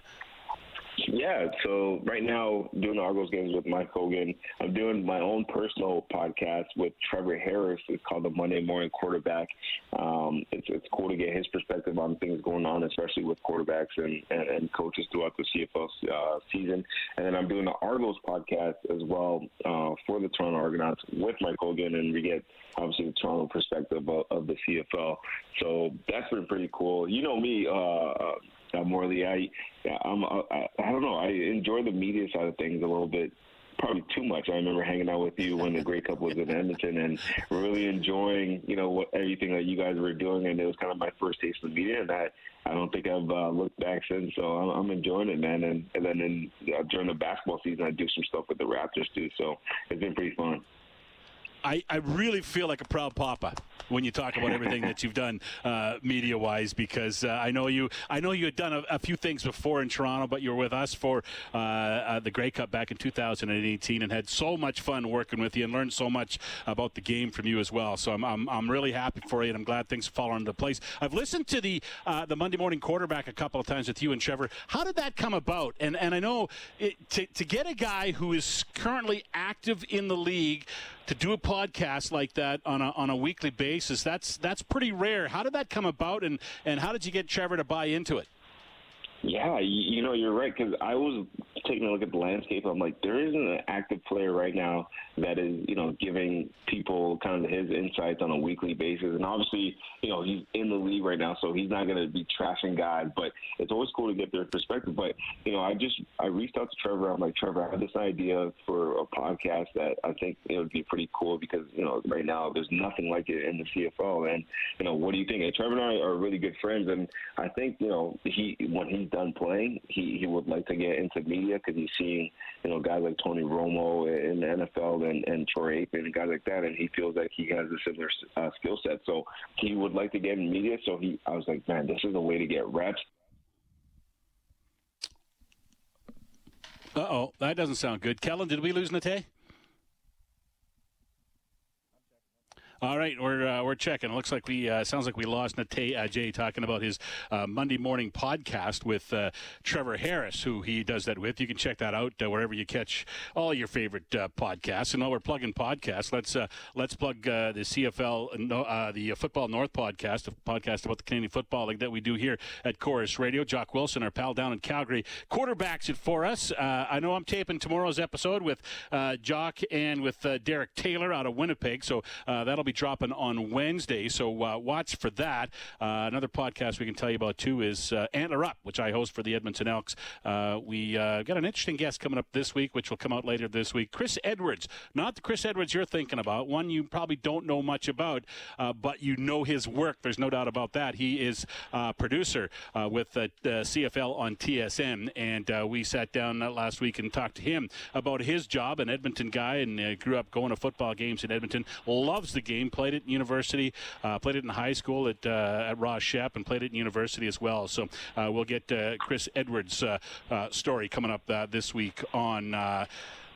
Yeah, 1.08 1.48
so 1.64 2.02
right 2.06 2.24
now 2.24 2.70
doing 2.80 2.96
the 2.96 3.02
Argos 3.02 3.30
games 3.30 3.54
with 3.54 3.66
Mike 3.66 3.92
Hogan. 3.92 4.34
I'm 4.62 4.74
doing 4.74 5.06
my 5.06 5.20
own 5.20 5.46
personal 5.46 6.06
podcast 6.14 6.66
with 6.76 6.94
Trevor 7.10 7.38
Harris. 7.38 7.82
It's 7.90 8.04
called 8.08 8.24
the 8.24 8.30
Monday 8.30 8.64
Morning 8.64 8.90
Quarterback. 8.90 9.48
Um, 10.00 10.44
it's 10.52 10.68
it's 10.70 10.86
cool 10.94 11.10
to 11.10 11.16
get 11.16 11.36
his 11.36 11.46
perspective 11.48 11.98
on 12.00 12.16
things 12.18 12.42
going 12.44 12.66
on, 12.66 12.84
especially 12.84 13.24
with 13.24 13.38
quarterbacks 13.48 13.98
and, 13.98 14.22
and, 14.30 14.50
and 14.50 14.74
coaches 14.74 15.06
throughout 15.12 15.34
the 15.38 15.46
CFL 15.56 15.88
uh, 16.12 16.40
season. 16.52 16.84
And 17.18 17.26
then 17.26 17.36
I'm 17.36 17.48
doing 17.48 17.66
the 17.66 17.74
Argos 17.82 18.16
podcast 18.28 18.76
as 18.90 19.02
well 19.04 19.42
uh, 19.66 19.96
for 20.08 20.20
the 20.20 20.30
Toronto 20.30 20.58
Argonauts 20.58 21.02
with 21.14 21.36
Mike 21.42 21.58
Hogan, 21.60 21.96
and 21.96 22.14
we 22.14 22.22
get 22.22 22.44
obviously 22.78 23.06
the 23.06 23.14
Toronto 23.22 23.48
perspective 23.48 24.08
of, 24.08 24.26
of 24.32 24.48
the 24.48 24.56
CFL. 24.68 25.18
So 25.60 25.92
that's 26.08 26.30
been 26.30 26.46
pretty 26.46 26.70
cool. 26.74 27.10
You 27.10 27.24
know 27.24 27.40
me. 27.40 27.68
Uh, 27.68 28.34
uh, 28.74 28.84
Morley. 28.84 29.26
I, 29.26 29.50
I'm, 30.04 30.24
uh, 30.24 30.42
I, 30.52 30.68
I 30.80 30.92
don't 30.92 31.02
know. 31.02 31.16
I 31.16 31.28
enjoy 31.28 31.84
the 31.84 31.92
media 31.92 32.28
side 32.34 32.46
of 32.46 32.58
things 32.58 32.84
a 32.84 32.88
little 32.88 33.08
bit 33.08 33.32
probably 33.78 34.04
too 34.14 34.24
much. 34.24 34.50
I 34.50 34.56
remember 34.56 34.84
hanging 34.84 35.10
out 35.10 35.20
with 35.20 35.38
you 35.38 35.58
when 35.58 35.74
the 35.74 35.84
Grey 35.84 36.02
Cup 36.02 36.20
was 36.20 36.36
in 36.38 36.50
Edmonton 36.50 36.98
and 36.98 37.20
really 37.50 37.88
enjoying, 37.88 38.62
you 38.66 38.76
know, 38.76 38.90
what 38.90 39.10
everything 39.14 39.54
that 39.54 39.66
you 39.66 39.78
guys 39.78 39.98
were 39.98 40.14
doing. 40.14 40.48
And 40.48 40.60
it 40.60 40.66
was 40.66 40.76
kind 40.78 40.92
of 40.92 40.98
my 40.98 41.12
first 41.20 41.42
taste 41.42 41.60
of 41.64 41.72
media, 41.72 42.02
and 42.02 42.12
I, 42.12 42.28
I 42.66 42.74
don't 42.74 42.92
think 42.92 43.08
I've 43.08 43.30
uh, 43.30 43.50
looked 43.50 43.80
back 43.80 44.02
since. 44.10 44.32
So 44.36 44.44
I'm, 44.44 44.70
I'm 44.70 44.92
enjoying 44.92 45.30
it, 45.30 45.40
man. 45.40 45.64
And, 45.64 45.86
and 45.94 46.06
then 46.06 46.22
in, 46.22 46.52
uh, 46.74 46.84
during 46.90 47.08
the 47.08 47.14
basketball 47.14 47.60
season, 47.64 47.86
I 47.86 47.92
do 47.92 48.08
some 48.10 48.24
stuff 48.26 48.46
with 48.50 48.58
the 48.58 48.64
Raptors 48.64 49.12
too. 49.14 49.30
So 49.38 49.56
it's 49.90 50.00
been 50.00 50.16
pretty 50.16 50.36
fun. 50.36 50.64
I, 51.66 51.84
I 51.90 51.98
really 51.98 52.42
feel 52.42 52.68
like 52.68 52.82
a 52.82 52.86
proud 52.86 53.16
papa 53.16 53.56
when 53.90 54.04
you 54.04 54.12
talk 54.12 54.38
about 54.38 54.52
everything 54.52 54.82
that 54.84 55.04
you've 55.04 55.16
done 55.16 55.42
uh, 55.64 55.96
media-wise, 56.04 56.74
because 56.74 57.24
uh, 57.24 57.30
I 57.30 57.52
know 57.52 57.68
you. 57.68 57.90
I 58.10 58.20
know 58.20 58.32
you 58.32 58.46
had 58.46 58.56
done 58.56 58.74
a, 58.74 58.84
a, 58.90 59.00
few 59.00 59.16
things 59.16 59.44
before 59.44 59.82
in 59.82 59.90
Toronto, 59.90 60.28
but 60.28 60.42
you 60.42 60.52
were 60.52 60.56
with 60.56 60.74
us 60.74 60.94
for 60.94 61.24
uh, 61.54 61.58
uh, 61.58 62.20
the 62.20 62.32
Grey 62.32 62.52
Cup 62.52 62.72
back 62.72 62.92
in 62.92 62.98
2018, 62.98 64.02
and 64.02 64.12
had 64.12 64.30
so 64.30 64.58
much 64.58 64.82
fun 64.82 65.10
working 65.10 65.40
with 65.40 65.56
you, 65.58 65.64
and 65.64 65.74
learned 65.74 65.94
so 65.94 66.10
much 66.10 66.38
about 66.68 66.94
the 66.94 67.02
game 67.02 67.32
from 67.32 67.48
you 67.48 67.60
as 67.60 67.72
well. 67.72 67.98
So 67.98 68.12
I'm, 68.12 68.24
I'm, 68.24 68.48
I'm 68.48 68.70
really 68.70 68.92
happy 68.92 69.22
for 69.28 69.44
you, 69.44 69.50
and 69.50 69.58
I'm 69.58 69.64
glad 69.64 69.90
things 69.90 70.08
fall 70.08 70.36
into 70.36 70.54
place. 70.54 70.80
I've 71.02 71.14
listened 71.14 71.48
to 71.48 71.62
the 71.62 71.82
uh, 72.06 72.26
the 72.26 72.36
Monday 72.36 72.58
Morning 72.58 72.80
Quarterback 72.80 73.28
a 73.28 73.34
couple 73.34 73.60
of 73.60 73.66
times 73.66 73.88
with 73.88 74.02
you 74.02 74.12
and 74.12 74.22
Trevor. 74.22 74.50
How 74.68 74.84
did 74.84 74.96
that 74.98 75.16
come 75.16 75.34
about? 75.34 75.76
And 75.80 75.98
and 75.98 76.14
I 76.14 76.20
know 76.20 76.48
it, 76.80 77.10
to 77.12 77.26
to 77.26 77.44
get 77.44 77.68
a 77.68 77.76
guy 77.76 78.12
who 78.12 78.34
is 78.34 78.66
currently 78.76 79.24
active 79.34 79.84
in 79.90 80.08
the 80.08 80.18
league 80.18 80.66
to 81.08 81.16
do 81.16 81.34
a 81.34 81.38
podcast 81.38 82.12
like 82.12 82.34
that 82.34 82.62
on 82.66 82.82
a, 82.82 82.92
on 82.92 83.10
a 83.10 83.16
weekly 83.16 83.50
basis, 83.50 84.04
that's 84.04 84.38
that's 84.38 84.62
pretty 84.62 84.92
rare. 84.92 85.28
How 85.28 85.44
did 85.44 85.54
that 85.54 85.70
come 85.70 85.86
about, 85.86 86.24
and, 86.24 86.40
and 86.66 86.80
how 86.80 86.92
did 86.92 87.06
you 87.06 87.12
get 87.12 87.28
Trevor 87.28 87.58
to 87.58 87.64
buy 87.64 87.86
into 87.86 88.18
it? 88.18 88.28
Yeah, 89.28 89.58
you 89.60 90.04
know, 90.04 90.14
you're 90.14 90.34
right 90.34 90.54
because 90.56 90.74
I 90.82 90.94
was 90.94 91.26
taking 91.66 91.88
a 91.88 91.92
look 91.92 92.04
at 92.04 92.12
the 92.12 92.18
landscape. 92.18 92.66
I'm 92.66 92.78
like, 92.78 93.02
there 93.02 93.20
isn't 93.20 93.48
an 93.48 93.60
active 93.68 94.04
player 94.06 94.32
right 94.32 94.54
now 94.54 94.88
that 95.18 95.40
is, 95.40 95.66
you 95.68 95.76
know, 95.76 95.96
giving 96.00 96.50
people 96.68 97.18
kind 97.24 97.44
of 97.44 97.50
his 97.50 97.72
insights 97.72 98.22
on 98.22 98.30
a 98.30 98.38
weekly 98.38 98.76
basis. 98.76 99.08
And 99.08 99.26
obviously, 99.26 99.76
you 100.02 100.10
know, 100.10 100.24
he's 100.24 100.44
in 100.54 100.70
the 100.70 100.76
league 100.76 101.04
right 101.04 101.18
now, 101.18 101.36
so 101.42 101.54
he's 101.54 101.70
not 101.70 101.86
going 101.88 102.06
to 102.06 102.12
be 102.12 102.28
trashing 102.40 102.78
guys. 102.78 103.08
But 103.16 103.32
it's 103.58 103.72
always 103.72 103.90
cool 103.96 104.10
to 104.10 104.14
get 104.14 104.32
their 104.32 104.46
perspective. 104.46 104.96
But 104.96 105.16
you 105.44 105.54
know, 105.54 105.62
I 105.62 105.74
just 105.74 105.96
I 106.20 106.28
reached 106.28 106.58
out 106.58 106.70
to 106.70 106.76
Trevor. 106.84 107.12
I'm 107.12 107.20
like, 107.20 107.36
Trevor, 107.36 107.68
I 107.68 107.72
have 107.72 107.80
this 107.80 107.96
idea 107.96 108.52
for 108.66 109.00
a 109.00 109.06
podcast 109.08 109.68
that 109.76 109.96
I 110.04 110.14
think 110.20 110.38
it 110.50 110.58
would 110.58 110.72
be 110.72 110.84
pretty 110.84 111.10
cool 111.18 111.40
because 111.40 111.66
you 111.74 111.84
know, 111.84 112.02
right 112.08 112.26
now 112.26 112.52
there's 112.54 112.70
nothing 112.72 113.10
like 113.10 113.30
it 113.30 113.44
in 113.48 113.58
the 113.58 113.66
CFL. 113.66 114.32
And 114.34 114.44
you 114.78 114.86
know, 114.86 114.94
what 114.94 115.14
do 115.14 115.18
you 115.18 115.26
think? 115.26 115.42
And 115.42 115.54
Trevor 115.54 115.80
and 115.80 115.82
I 115.82 116.04
are 116.04 116.16
really 116.16 116.38
good 116.38 116.56
friends, 116.62 116.88
and 116.90 117.08
I 117.38 117.48
think 117.50 117.78
you 117.80 117.88
know, 117.88 118.20
he 118.24 118.56
when 118.70 118.88
he's 118.88 119.10
done 119.16 119.34
playing, 119.34 119.80
he 119.88 120.18
he 120.20 120.28
would 120.28 120.48
like 120.48 120.66
to 120.68 120.76
get 120.76 120.98
into 120.98 121.22
media 121.22 121.58
because 121.58 121.76
he's 121.76 121.90
seeing 121.98 122.30
you 122.64 122.70
know 122.70 122.80
guys 122.80 123.02
like 123.02 123.16
Tony 123.24 123.44
Romo 123.44 124.08
in 124.08 124.42
the 124.42 124.68
NFL 124.68 125.10
and 125.10 125.26
and 125.28 125.48
Troy 125.48 125.86
Aikman 125.86 126.06
and 126.06 126.14
guys 126.14 126.28
like 126.30 126.44
that, 126.46 126.66
and 126.66 126.76
he 126.76 126.90
feels 126.96 127.16
like 127.16 127.32
he 127.34 127.48
has 127.50 127.66
a 127.66 127.78
similar 127.88 128.10
uh, 128.36 128.50
skill 128.60 128.78
set. 128.84 129.00
So 129.06 129.24
he 129.58 129.74
would 129.76 129.94
like 129.94 130.12
to 130.12 130.20
get 130.20 130.38
in 130.38 130.52
media. 130.52 130.78
So 130.86 130.98
he, 130.98 131.20
I 131.26 131.32
was 131.32 131.46
like, 131.48 131.66
man, 131.68 131.88
this 131.88 132.00
is 132.04 132.14
a 132.14 132.20
way 132.20 132.38
to 132.38 132.46
get 132.46 132.68
reps. 132.68 133.02
Uh 136.96 137.00
oh, 137.00 137.34
that 137.40 137.56
doesn't 137.58 137.76
sound 137.76 138.02
good. 138.02 138.22
Kellen, 138.22 138.48
did 138.48 138.60
we 138.60 138.72
lose 138.72 138.92
Nate? 138.92 139.26
All 142.86 143.00
right, 143.00 143.20
we're 143.20 143.48
uh, 143.48 143.64
we're 143.64 143.74
checking. 143.74 144.12
It 144.12 144.14
looks 144.14 144.32
like 144.32 144.48
we 144.48 144.70
uh, 144.70 144.84
sounds 144.84 145.08
like 145.08 145.18
we 145.18 145.24
lost 145.24 145.58
Nate 145.58 145.96
uh, 145.96 146.08
Jay 146.08 146.32
talking 146.32 146.64
about 146.64 146.84
his 146.84 147.00
uh, 147.32 147.48
Monday 147.48 147.80
morning 147.80 148.12
podcast 148.12 148.86
with 148.86 149.12
uh, 149.12 149.32
Trevor 149.64 149.98
Harris, 149.98 150.44
who 150.44 150.62
he 150.62 150.84
does 150.84 151.06
that 151.06 151.18
with. 151.18 151.42
You 151.42 151.48
can 151.48 151.58
check 151.58 151.80
that 151.80 151.96
out 151.96 152.14
uh, 152.22 152.30
wherever 152.30 152.54
you 152.54 152.64
catch 152.64 153.08
all 153.34 153.56
your 153.56 153.66
favorite 153.66 154.08
podcasts. 154.12 154.94
And 154.94 155.02
while 155.02 155.10
we're 155.10 155.20
plugging 155.20 155.52
podcasts, 155.52 156.14
let's 156.14 156.38
let's 156.76 156.96
plug 156.96 157.24
the 157.24 157.54
CFL, 157.56 158.94
the 158.94 159.16
Football 159.16 159.48
North 159.48 159.74
podcast, 159.74 160.28
a 160.28 160.32
podcast 160.48 160.86
about 160.86 161.00
the 161.00 161.06
Canadian 161.06 161.32
Football 161.32 161.66
League 161.66 161.80
that 161.80 161.92
we 161.92 162.02
do 162.02 162.14
here 162.14 162.38
at 162.64 162.78
Corus 162.78 163.18
Radio. 163.18 163.44
Jock 163.44 163.74
Wilson, 163.74 164.04
our 164.04 164.12
pal 164.12 164.36
down 164.36 164.54
in 164.54 164.60
Calgary, 164.60 165.04
quarterbacks 165.32 165.90
it 165.90 165.98
for 165.98 166.24
us. 166.24 166.52
I 166.60 167.00
know 167.00 167.16
I'm 167.16 167.26
taping 167.26 167.58
tomorrow's 167.58 167.98
episode 167.98 168.44
with 168.44 168.62
Jock 169.24 169.58
and 169.72 170.04
with 170.04 170.24
Derek 170.44 170.76
Taylor 170.76 171.12
out 171.12 171.26
of 171.26 171.36
Winnipeg, 171.36 171.84
so 171.84 172.04
that'll 172.28 172.64
be 172.64 172.75
dropping 172.76 173.12
on 173.14 173.50
Wednesday, 173.50 174.10
so 174.10 174.44
uh, 174.44 174.58
watch 174.58 174.98
for 174.98 175.10
that. 175.12 175.50
Uh, 175.80 176.06
another 176.08 176.28
podcast 176.28 176.80
we 176.80 176.86
can 176.86 176.94
tell 176.94 177.10
you 177.10 177.16
about 177.16 177.38
too 177.38 177.62
is 177.62 177.94
uh, 177.94 178.06
Antler 178.14 178.44
Up, 178.44 178.58
which 178.64 178.80
I 178.80 178.92
host 178.92 179.14
for 179.14 179.24
the 179.24 179.34
Edmonton 179.34 179.68
Elks. 179.68 179.96
Uh, 180.24 180.60
we 180.64 180.98
uh, 180.98 181.24
got 181.24 181.38
an 181.38 181.46
interesting 181.46 181.78
guest 181.78 182.00
coming 182.00 182.20
up 182.20 182.28
this 182.34 182.54
week, 182.54 182.76
which 182.76 182.90
will 182.90 182.98
come 182.98 183.14
out 183.14 183.26
later 183.26 183.48
this 183.48 183.74
week. 183.74 183.92
Chris 183.92 184.20
Edwards, 184.24 184.68
not 184.94 185.16
the 185.16 185.22
Chris 185.22 185.46
Edwards 185.46 185.74
you're 185.74 185.86
thinking 185.86 186.20
about, 186.20 186.48
one 186.48 186.70
you 186.70 186.84
probably 186.84 187.16
don't 187.16 187.46
know 187.46 187.62
much 187.62 187.88
about, 187.88 188.26
uh, 188.60 188.74
but 188.74 189.02
you 189.02 189.16
know 189.16 189.44
his 189.44 189.68
work. 189.68 189.98
There's 190.02 190.20
no 190.20 190.30
doubt 190.30 190.48
about 190.48 190.74
that. 190.74 190.96
He 190.96 191.22
is 191.22 191.46
a 191.72 191.94
producer 191.94 192.50
with 192.76 193.14
the 193.14 193.32
CFL 193.44 194.20
on 194.20 194.36
TSN, 194.36 195.10
and 195.16 195.70
we 195.70 195.84
sat 195.84 196.12
down 196.12 196.40
last 196.40 196.82
week 196.82 197.00
and 197.00 197.12
talked 197.12 197.36
to 197.36 197.42
him 197.42 197.70
about 197.94 198.22
his 198.22 198.48
job, 198.48 198.80
an 198.80 198.90
Edmonton 198.90 199.30
guy, 199.30 199.58
and 199.58 200.00
grew 200.00 200.18
up 200.18 200.30
going 200.32 200.50
to 200.50 200.56
football 200.56 200.94
games 200.94 201.24
in 201.24 201.32
Edmonton. 201.32 201.66
Loves 201.86 202.34
the 202.34 202.42
game 202.42 202.55
played 202.72 202.94
it 202.94 203.04
in 203.06 203.12
university, 203.12 203.74
uh, 204.04 204.20
played 204.20 204.36
it 204.36 204.44
in 204.44 204.50
high 204.50 204.74
school 204.74 205.08
at 205.08 205.26
uh, 205.26 205.68
at 205.70 205.78
Ross 205.78 206.04
Shep, 206.04 206.36
and 206.36 206.46
played 206.46 206.64
it 206.64 206.72
in 206.72 206.78
university 206.78 207.28
as 207.28 207.40
well. 207.40 207.68
So 207.68 207.88
uh, 208.16 208.30
we'll 208.32 208.46
get 208.46 208.72
uh, 208.72 208.98
Chris 208.98 209.30
Edwards' 209.36 209.84
uh, 209.84 210.00
story 210.50 210.90
coming 210.90 211.12
up 211.12 211.52
this 211.52 211.74
week 211.74 212.04
on 212.14 212.56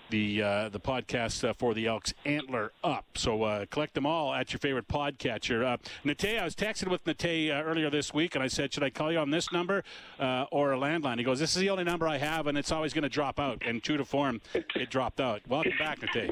the 0.10 0.42
uh, 0.42 0.70
the 0.70 0.80
podcast 0.80 1.48
uh, 1.48 1.54
for 1.54 1.74
the 1.74 1.88
Elks 1.88 2.14
Antler 2.26 2.72
Up. 2.84 3.06
So 3.16 3.44
uh, 3.44 3.66
collect 3.70 3.94
them 3.94 4.06
all 4.06 4.34
at 4.34 4.52
your 4.52 4.60
favorite 4.60 4.88
podcatcher. 4.88 5.64
Uh, 5.64 5.78
Nate, 6.04 6.40
I 6.40 6.44
was 6.44 6.56
texting 6.56 6.90
with 6.90 7.06
Nate 7.06 7.52
earlier 7.52 7.90
this 7.90 8.14
week, 8.14 8.36
and 8.36 8.44
I 8.44 8.48
said, 8.48 8.74
"Should 8.74 8.84
I 8.84 8.90
call 8.90 9.12
you 9.12 9.20
on 9.20 9.30
this 9.30 9.52
number 9.52 9.84
or 10.20 10.74
a 10.74 10.78
landline?" 10.78 11.18
He 11.18 11.24
goes, 11.24 11.40
"This 11.40 11.56
is 11.56 11.62
the 11.62 11.70
only 11.70 11.84
number 11.84 12.08
I 12.08 12.18
have, 12.18 12.48
and 12.48 12.58
it's 12.58 12.72
always 12.72 12.94
going 12.94 13.04
to 13.04 13.10
drop 13.10 13.40
out." 13.40 13.62
And 13.66 13.82
true 13.82 13.98
to 13.98 14.06
form, 14.06 14.42
it 14.54 14.90
dropped 14.90 15.20
out. 15.20 15.42
Welcome 15.48 15.74
back, 15.78 16.00
Nate. 16.16 16.32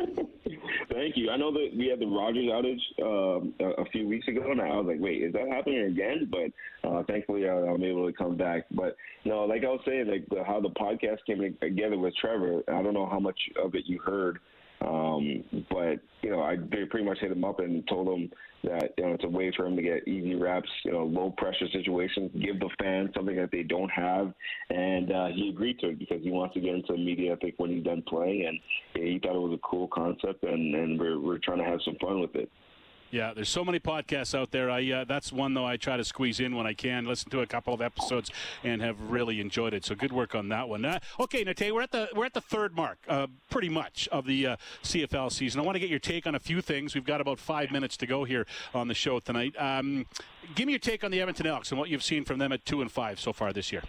Thank 0.98 1.16
you. 1.16 1.30
I 1.30 1.38
know 1.38 1.52
that 1.52 1.70
we 1.78 1.90
had 1.90 2.00
the 2.00 2.08
Rogers 2.08 2.46
outage 2.46 2.82
um, 3.04 3.54
a, 3.60 3.84
a, 3.84 3.86
few 3.92 4.08
weeks 4.08 4.28
ago, 4.28 4.50
and 4.50 4.60
I 4.60 4.76
was 4.78 4.88
like, 4.88 5.00
"Wait, 5.00 5.22
is 5.22 5.32
that 5.34 5.48
happening 5.48 5.82
again?" 5.82 6.28
But 6.32 6.90
uh, 6.90 7.04
thankfully, 7.04 7.48
I, 7.48 7.56
am 7.56 7.84
able 7.84 8.08
to 8.08 8.14
come 8.14 8.36
back. 8.36 8.66
But 8.72 8.98
no, 9.24 9.46
like 9.46 9.64
I 9.64 9.68
was 9.68 9.82
saying, 9.86 10.08
like 10.08 10.26
how 10.48 10.60
the 10.60 10.72
podcast 10.72 11.18
came 11.28 11.56
together 11.62 12.00
with 12.00 12.16
Trevor. 12.20 12.64
I 12.68 12.82
don't 12.82 12.96
know 12.96 13.06
how 13.06 13.20
much 13.20 13.40
of 13.64 13.76
it 13.76 13.84
you 13.86 14.00
heard, 14.00 14.40
um, 14.82 15.44
but 15.70 16.00
you 16.22 16.30
know, 16.30 16.42
I 16.42 16.58
they 16.58 16.86
pretty 16.90 17.06
much 17.06 17.20
hit 17.20 17.32
him 17.32 17.44
up 17.44 17.60
and 17.60 17.88
told 17.88 18.08
him 18.08 18.30
that 18.64 18.94
you 18.98 19.06
know 19.06 19.14
it's 19.14 19.24
a 19.24 19.30
way 19.30 19.52
for 19.56 19.66
him 19.66 19.76
to 19.76 19.82
get 19.82 20.08
easy 20.08 20.36
reps, 20.36 20.70
you 20.84 20.92
know, 20.92 21.06
low 21.06 21.34
pressure 21.38 21.68
situations, 21.72 22.32
give 22.42 22.60
the 22.60 22.70
fans 22.80 23.10
something 23.16 23.36
that 23.36 23.52
they 23.52 23.64
don't 23.64 23.90
have, 23.90 24.34
and 24.70 25.12
uh, 25.12 25.28
he 25.28 25.50
agreed 25.50 25.80
to 25.80 25.90
it 25.90 26.00
because 26.00 26.22
he 26.22 26.32
wants 26.32 26.54
to 26.54 26.60
get 26.60 26.76
into 26.76 26.94
the 26.94 27.00
media. 27.00 27.34
I 27.34 27.38
think 27.38 27.56
when 27.58 27.72
he's 27.72 27.84
done 27.84 28.04
playing, 28.08 28.46
and 28.46 28.60
yeah, 28.96 29.14
he 29.14 29.20
thought 29.20 29.36
it 29.36 29.40
was 29.40 29.58
a 29.58 29.68
cool 29.68 29.88
concept, 29.88 30.44
and 30.44 30.76
and 30.76 31.00
we're 31.00 31.20
we're 31.20 31.40
trying 31.40 31.60
to 31.60 31.66
have 31.66 31.80
some 31.84 31.96
fun 32.00 32.22
with 32.22 32.36
it. 32.36 32.52
Yeah, 33.10 33.34
there's 33.34 33.50
so 33.50 33.64
many 33.64 33.80
podcasts 33.80 34.38
out 34.38 34.52
there. 34.52 34.70
I 34.70 34.92
uh, 34.92 35.06
that's 35.06 35.32
one 35.32 35.54
though 35.54 35.66
I 35.66 35.78
try 35.78 35.96
to 35.96 36.04
squeeze 36.04 36.40
in 36.40 36.56
when 36.56 36.68
I 36.68 36.74
can. 36.74 37.06
Listen 37.06 37.30
to 37.32 37.40
a 37.40 37.48
couple 37.48 37.74
of 37.74 37.82
episodes 37.82 38.32
and 38.64 38.82
have 38.82 39.00
really 39.10 39.40
enjoyed 39.40 39.74
it. 39.74 39.86
So 39.86 39.96
good 39.96 40.12
work 40.12 40.36
on 40.36 40.50
that 40.50 40.68
one. 40.68 40.84
Uh, 40.84 41.00
okay, 41.20 41.44
Nate, 41.44 41.74
we're 41.74 41.82
at 41.82 41.92
the 41.92 42.10
we're 42.14 42.26
at 42.26 42.34
the 42.34 42.42
third 42.42 42.76
mark, 42.76 42.98
uh, 43.08 43.28
pretty 43.50 43.70
much 43.70 44.10
of 44.12 44.26
the 44.26 44.48
uh, 44.48 44.56
CFL 44.84 45.32
season. 45.32 45.62
I 45.62 45.64
want 45.64 45.76
to 45.76 45.80
get 45.80 45.90
your 45.90 46.00
take 46.00 46.28
on 46.28 46.36
a 46.36 46.40
few 46.40 46.62
things. 46.62 46.96
We've 46.96 47.06
got 47.06 47.22
about 47.22 47.40
five 47.40 47.72
minutes 47.72 47.96
to 47.98 48.08
go 48.08 48.26
here 48.26 48.46
on 48.74 48.90
the 48.90 48.94
show 48.94 49.20
tonight. 49.20 49.56
Um, 49.58 50.06
give 50.56 50.66
me 50.66 50.74
your 50.74 50.80
take 50.80 51.04
on 51.04 51.12
the 51.12 51.22
Edmonton 51.22 51.48
Elks 51.48 51.72
and 51.72 51.80
what 51.80 51.90
you've 51.90 52.04
seen 52.04 52.26
from 52.26 52.40
them 52.40 52.52
at 52.52 52.66
two 52.66 52.82
and 52.82 52.92
five 52.92 53.22
so 53.22 53.32
far 53.32 53.54
this 53.54 53.72
year. 53.72 53.84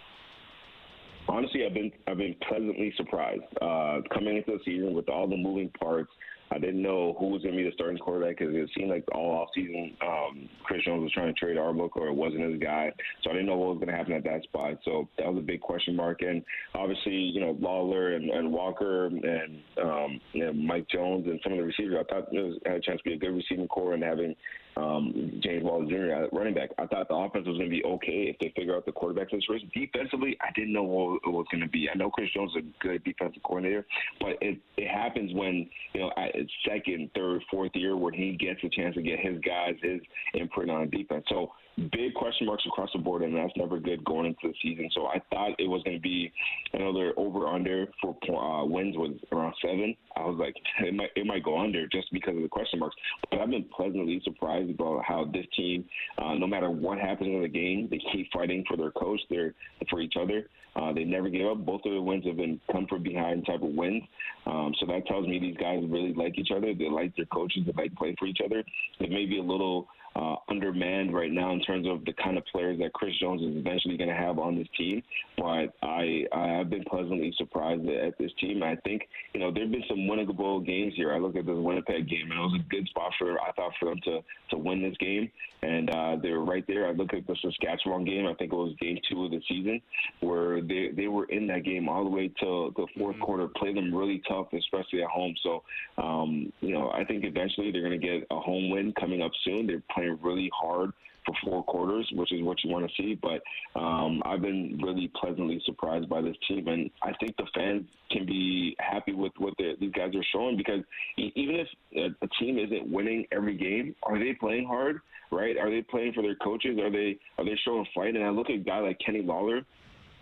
Honestly, 1.27 1.65
I've 1.65 1.73
been 1.73 1.91
I've 2.07 2.17
been 2.17 2.35
pleasantly 2.47 2.93
surprised 2.95 3.43
uh, 3.61 3.99
coming 4.13 4.37
into 4.37 4.51
the 4.51 4.59
season 4.63 4.93
with 4.93 5.09
all 5.09 5.27
the 5.27 5.37
moving 5.37 5.69
parts 5.69 6.11
I 6.51 6.57
didn't 6.57 6.81
know 6.81 7.15
who 7.19 7.27
was 7.27 7.41
going 7.43 7.55
to 7.55 7.61
be 7.61 7.69
the 7.69 7.73
starting 7.73 7.97
quarterback 7.97 8.37
because 8.39 8.53
it 8.53 8.69
seemed 8.75 8.89
like 8.89 9.05
all 9.13 9.31
off 9.31 9.49
season 9.53 9.95
um, 10.01 10.49
Chris 10.63 10.83
Jones 10.83 11.03
was 11.03 11.11
trying 11.11 11.33
to 11.33 11.39
trade 11.39 11.57
Arbuckle 11.57 12.07
it 12.07 12.15
wasn't 12.15 12.49
his 12.49 12.59
guy. 12.59 12.91
So 13.23 13.29
I 13.29 13.33
didn't 13.33 13.47
know 13.47 13.57
what 13.57 13.69
was 13.69 13.77
going 13.77 13.89
to 13.89 13.95
happen 13.95 14.13
at 14.13 14.23
that 14.23 14.43
spot. 14.43 14.79
So 14.83 15.07
that 15.17 15.27
was 15.27 15.37
a 15.37 15.45
big 15.45 15.61
question 15.61 15.95
mark. 15.95 16.21
And 16.21 16.43
obviously, 16.73 17.13
you 17.13 17.41
know, 17.41 17.57
Lawler 17.59 18.15
and, 18.15 18.29
and 18.29 18.51
Walker 18.51 19.07
and 19.07 19.59
um, 19.81 20.65
Mike 20.65 20.87
Jones 20.89 21.25
and 21.27 21.39
some 21.43 21.53
of 21.53 21.59
the 21.59 21.63
receivers, 21.65 21.97
I 21.99 22.13
thought 22.13 22.33
it 22.33 22.39
was, 22.39 22.57
had 22.65 22.75
a 22.75 22.81
chance 22.81 22.99
to 23.01 23.09
be 23.09 23.15
a 23.15 23.19
good 23.19 23.35
receiving 23.35 23.67
core 23.67 23.93
and 23.93 24.03
having 24.03 24.35
um, 24.79 25.41
James 25.43 25.63
Wilder 25.63 25.87
Jr. 25.87 26.35
running 26.35 26.53
back. 26.53 26.69
I 26.77 26.85
thought 26.85 27.07
the 27.07 27.15
offense 27.15 27.45
was 27.47 27.57
going 27.57 27.69
to 27.69 27.75
be 27.75 27.83
okay 27.83 28.33
if 28.33 28.37
they 28.39 28.53
figure 28.55 28.75
out 28.75 28.85
the 28.85 28.91
quarterback 28.91 29.29
situation. 29.29 29.69
Defensively, 29.73 30.37
I 30.41 30.51
didn't 30.55 30.73
know 30.73 30.83
what 30.83 31.19
it 31.25 31.31
was 31.31 31.45
going 31.51 31.61
to 31.61 31.69
be. 31.69 31.89
I 31.93 31.97
know 31.97 32.09
Chris 32.09 32.29
Jones 32.33 32.51
is 32.55 32.63
a 32.63 32.83
good 32.83 33.03
defensive 33.03 33.43
coordinator, 33.43 33.85
but 34.19 34.37
it, 34.41 34.59
it 34.77 34.87
happens 34.87 35.33
when, 35.33 35.69
you 35.93 36.01
know, 36.01 36.11
at 36.17 36.33
second, 36.67 37.09
third, 37.15 37.41
fourth 37.51 37.71
year 37.75 37.97
when 37.97 38.13
he 38.13 38.37
gets 38.37 38.63
a 38.63 38.69
chance 38.69 38.95
to 38.95 39.01
get 39.01 39.19
his 39.19 39.39
guys, 39.41 39.75
his 39.81 39.99
imprint 40.33 40.71
on 40.71 40.89
defense. 40.89 41.25
So 41.29 41.51
big 41.79 42.13
question 42.13 42.47
marks 42.47 42.65
across 42.65 42.89
the 42.93 42.99
board, 42.99 43.21
and 43.23 43.35
that's 43.35 43.53
never 43.55 43.79
good 43.79 44.03
going 44.05 44.27
into 44.27 44.39
the 44.43 44.53
season. 44.61 44.89
So 44.93 45.07
I 45.07 45.21
thought 45.29 45.51
it 45.59 45.67
was 45.67 45.81
going 45.83 45.97
to 45.97 46.01
be 46.01 46.31
another 46.73 47.13
over 47.17 47.47
under 47.47 47.87
for 48.01 48.15
uh, 48.29 48.65
wins 48.65 48.95
was 48.97 49.17
around 49.31 49.53
seven. 49.61 49.95
I 50.15 50.21
was 50.21 50.37
like, 50.39 50.55
it 50.85 50.93
might 50.93 51.09
it 51.15 51.25
might 51.25 51.43
go 51.43 51.59
under 51.59 51.87
just 51.87 52.11
because 52.11 52.35
of 52.35 52.41
the 52.41 52.49
question 52.49 52.79
marks. 52.79 52.95
But 53.31 53.39
I've 53.39 53.49
been 53.49 53.65
pleasantly 53.75 54.21
surprised 54.23 54.69
about 54.69 55.03
how 55.05 55.25
this 55.25 55.45
team, 55.55 55.85
uh, 56.17 56.35
no 56.35 56.47
matter 56.47 56.69
what 56.69 56.99
happens 56.99 57.29
in 57.29 57.41
the 57.41 57.47
game, 57.47 57.87
they 57.89 58.01
keep 58.11 58.31
fighting 58.31 58.63
for 58.67 58.77
their 58.77 58.91
coach, 58.91 59.19
their 59.29 59.53
for 59.89 60.01
each 60.01 60.15
other. 60.19 60.47
Uh, 60.79 60.93
they 60.93 61.03
never 61.03 61.29
give 61.29 61.47
up. 61.47 61.65
Both 61.65 61.81
of 61.85 61.93
the 61.93 62.01
wins 62.01 62.25
have 62.25 62.37
been 62.37 62.59
come 62.71 62.87
from 62.87 63.03
behind 63.03 63.45
type 63.45 63.61
of 63.61 63.69
wins. 63.69 64.03
Um, 64.45 64.73
so 64.79 64.85
that 64.87 65.05
tells 65.07 65.27
me 65.27 65.39
these 65.39 65.57
guys 65.57 65.83
really 65.87 66.13
like 66.13 66.37
each 66.37 66.51
other. 66.55 66.73
They 66.73 66.89
like 66.89 67.15
their 67.15 67.25
coaches. 67.25 67.63
They 67.65 67.73
like 67.73 67.95
playing 67.95 68.15
for 68.17 68.25
each 68.27 68.39
other. 68.43 68.63
It 68.99 69.09
may 69.09 69.25
be 69.25 69.39
a 69.39 69.43
little 69.43 69.87
uh, 70.15 70.35
undermanned 70.49 71.13
right 71.13 71.31
now 71.31 71.51
in 71.51 71.61
terms 71.61 71.87
of 71.87 72.03
the 72.05 72.13
kind 72.13 72.37
of 72.37 72.43
players 72.51 72.79
that 72.79 72.93
Chris 72.93 73.13
Jones 73.19 73.41
is 73.41 73.55
eventually 73.55 73.97
going 73.97 74.09
to 74.09 74.15
have 74.15 74.39
on 74.39 74.57
this 74.57 74.67
team. 74.77 75.03
But 75.37 75.73
I 75.83 76.25
I 76.33 76.47
have 76.47 76.69
been 76.69 76.83
pleasantly 76.83 77.33
surprised 77.37 77.87
at 77.87 78.17
this 78.17 78.31
team. 78.39 78.63
I 78.63 78.75
think 78.77 79.03
you 79.33 79.39
know 79.39 79.51
there've 79.53 79.71
been 79.71 79.83
some 79.87 79.99
winnable 79.99 80.65
games 80.65 80.93
here. 80.95 81.13
I 81.13 81.19
look 81.19 81.35
at 81.35 81.45
this 81.45 81.55
Winnipeg 81.55 82.09
game 82.09 82.31
and 82.31 82.39
it 82.39 82.43
was 82.43 82.59
a 82.59 82.69
good 82.69 82.87
spot 82.89 83.11
for 83.17 83.39
I 83.39 83.51
thought 83.51 83.73
for 83.79 83.89
them 83.89 83.99
to 84.05 84.19
to 84.51 84.57
win 84.57 84.81
this 84.81 84.97
game, 84.97 85.31
and 85.61 85.89
uh, 85.89 86.15
they 86.21 86.31
were 86.31 86.43
right 86.43 86.65
there. 86.67 86.87
I 86.87 86.91
look 86.91 87.13
at 87.13 87.27
the 87.27 87.35
Saskatchewan 87.41 88.03
game. 88.05 88.25
I 88.25 88.33
think 88.33 88.51
it 88.51 88.55
was 88.55 88.75
game 88.81 88.97
two 89.09 89.25
of 89.25 89.31
the 89.31 89.41
season 89.47 89.81
where 90.21 90.61
they 90.69 90.89
they 90.95 91.07
were 91.07 91.25
in 91.25 91.47
that 91.47 91.63
game 91.63 91.89
all 91.89 92.03
the 92.03 92.09
way 92.09 92.27
to 92.39 92.73
the 92.75 92.87
4th 92.97 92.97
mm-hmm. 92.97 93.21
quarter. 93.21 93.47
Played 93.47 93.77
them 93.77 93.93
really 93.93 94.21
tough, 94.27 94.47
especially 94.53 95.03
at 95.03 95.09
home. 95.09 95.35
So 95.43 95.63
um, 95.97 96.53
you 96.61 96.73
know 96.73 96.91
I 96.91 97.03
think 97.03 97.25
eventually 97.25 97.71
they're 97.71 97.81
going 97.81 97.99
to 97.99 98.07
get 98.07 98.27
a 98.31 98.39
home 98.39 98.69
win 98.69 98.93
coming 98.99 99.21
up 99.21 99.31
soon. 99.43 99.67
They're 99.67 99.83
playing 99.93 100.19
really 100.21 100.49
hard 100.57 100.93
for 101.25 101.35
four 101.43 101.63
quarters, 101.63 102.09
which 102.13 102.31
is 102.31 102.41
what 102.43 102.63
you 102.63 102.71
want 102.71 102.89
to 102.89 103.01
see. 103.01 103.15
But 103.15 103.41
um, 103.79 104.21
I've 104.25 104.41
been 104.41 104.79
really 104.83 105.11
pleasantly 105.19 105.61
surprised 105.65 106.09
by 106.09 106.21
this 106.21 106.35
team, 106.47 106.67
and 106.67 106.89
I 107.01 107.13
think 107.19 107.35
the 107.37 107.45
fans 107.53 107.85
can 108.11 108.25
be 108.25 108.75
happy 108.79 109.13
with 109.13 109.33
what 109.37 109.53
the, 109.57 109.73
these 109.79 109.91
guys 109.91 110.13
are 110.15 110.25
showing 110.33 110.57
because 110.57 110.81
even 111.17 111.55
if 111.55 111.67
a, 111.95 112.25
a 112.25 112.27
team 112.39 112.57
isn't 112.57 112.91
winning 112.91 113.25
every 113.31 113.57
game, 113.57 113.95
are 114.03 114.17
they 114.17 114.33
playing 114.33 114.65
hard? 114.65 115.01
Right? 115.31 115.57
Are 115.57 115.69
they 115.69 115.83
playing 115.83 116.13
for 116.13 116.23
their 116.23 116.35
coaches? 116.35 116.79
Are 116.79 116.89
they 116.89 117.19
are 117.37 117.45
they 117.45 117.57
showing 117.63 117.85
fight? 117.93 118.15
And 118.15 118.23
I 118.23 118.29
look 118.29 118.49
at 118.49 118.55
a 118.55 118.59
guy 118.59 118.79
like 118.79 118.97
Kenny 119.05 119.21
Lawler 119.21 119.61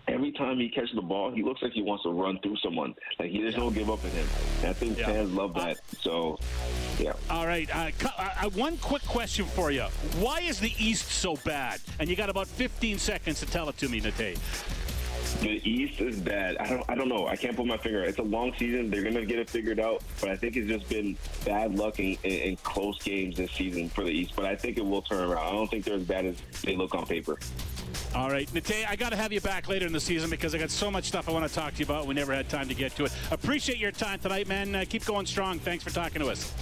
every 0.08 0.32
time 0.32 0.60
he 0.60 0.70
catches 0.70 0.96
the 0.96 1.02
ball, 1.02 1.32
he 1.32 1.44
looks 1.44 1.62
like 1.62 1.74
he 1.74 1.82
wants 1.82 2.04
to 2.04 2.10
run 2.10 2.40
through 2.40 2.58
someone. 2.58 2.96
Like 3.20 3.30
he 3.30 3.40
just 3.40 3.58
yeah. 3.58 3.64
don't 3.64 3.74
give 3.74 3.90
up 3.90 4.04
on 4.04 4.12
him. 4.12 4.28
And 4.62 4.70
I 4.70 4.74
think 4.74 4.98
yeah. 4.98 5.06
fans 5.06 5.34
love 5.34 5.54
that. 5.56 5.80
So, 6.00 6.40
yeah. 7.00 7.14
All 7.30 7.46
right. 7.46 7.74
Uh, 7.76 7.92
uh, 8.18 8.50
one 8.52 8.78
quick 8.78 9.04
question 9.04 9.46
for 9.46 9.72
you: 9.72 9.84
Why 10.20 10.42
is 10.42 10.60
the 10.60 10.74
East 10.78 11.12
so 11.12 11.36
bad? 11.38 11.80
And 12.00 12.10
you 12.10 12.16
got 12.16 12.30
about 12.30 12.48
15 12.48 12.98
seconds 12.98 13.40
to 13.40 13.46
tell 13.46 13.70
it 13.70 13.78
to 13.78 13.90
me, 13.90 14.00
Nate. 14.00 14.38
The 15.42 15.62
East 15.70 16.02
is 16.02 16.20
bad. 16.20 16.58
I 16.58 16.68
don't. 16.68 16.84
I 16.90 16.96
don't 16.96 17.10
know. 17.10 17.28
I 17.28 17.36
can't 17.36 17.56
put 17.56 17.66
my 17.66 17.78
finger. 17.78 18.04
It's 18.04 18.18
a 18.18 18.24
long 18.24 18.54
season. 18.58 18.90
They're 18.90 19.04
gonna 19.04 19.26
get 19.26 19.40
it 19.40 19.50
figured 19.50 19.80
out. 19.80 20.02
But 20.20 20.32
I 20.32 20.36
think 20.36 20.56
it's 20.56 20.68
just 20.68 20.90
been 20.90 21.16
bad 21.46 21.76
luck 21.76 22.00
in, 22.00 22.18
in, 22.24 22.32
in 22.32 22.56
close 22.58 23.02
games 23.04 23.38
this 23.38 23.52
season 23.52 23.90
for 23.90 24.04
the 24.04 24.10
East. 24.10 24.34
But 24.36 24.46
I 24.46 24.56
think 24.56 24.78
it 24.78 24.86
will 24.86 25.02
turn 25.02 25.30
around. 25.30 25.46
I 25.46 25.52
don't 25.52 25.70
think 25.70 25.86
they're 25.86 25.96
as 25.96 26.04
bad 26.04 26.26
as 26.26 26.38
they 26.64 26.76
look 26.76 26.96
on 26.96 27.06
paper. 27.06 27.38
All 28.16 28.32
right, 28.32 28.52
Nate, 28.54 28.90
I 28.90 28.96
got 28.96 29.10
to 29.10 29.16
have 29.16 29.32
you 29.32 29.42
back 29.42 29.68
later 29.68 29.86
in 29.86 29.94
the 29.94 30.00
season 30.00 30.30
because 30.30 30.56
I 30.56 30.58
got 30.58 30.72
so 30.72 30.90
much 30.90 31.06
stuff 31.06 31.30
I 31.30 31.32
want 31.32 31.48
to 31.48 31.54
talk 31.54 31.74
to 31.74 31.80
you 31.80 31.86
about. 31.86 32.08
We 32.08 32.16
never 32.16 32.34
had 32.34 32.50
time 32.50 32.68
to 32.68 32.74
get 32.74 32.96
to 32.96 33.06
it. 33.06 33.14
Appreciate 33.32 33.78
your 33.78 33.92
time 33.92 34.20
tonight, 34.20 34.48
man. 34.48 34.74
Uh, 34.74 34.86
keep 34.88 35.06
going 35.06 35.26
strong. 35.26 35.60
Thanks 35.60 35.84
for 35.84 35.92
talking 35.92 36.22
to 36.22 36.30
us. 36.30 36.54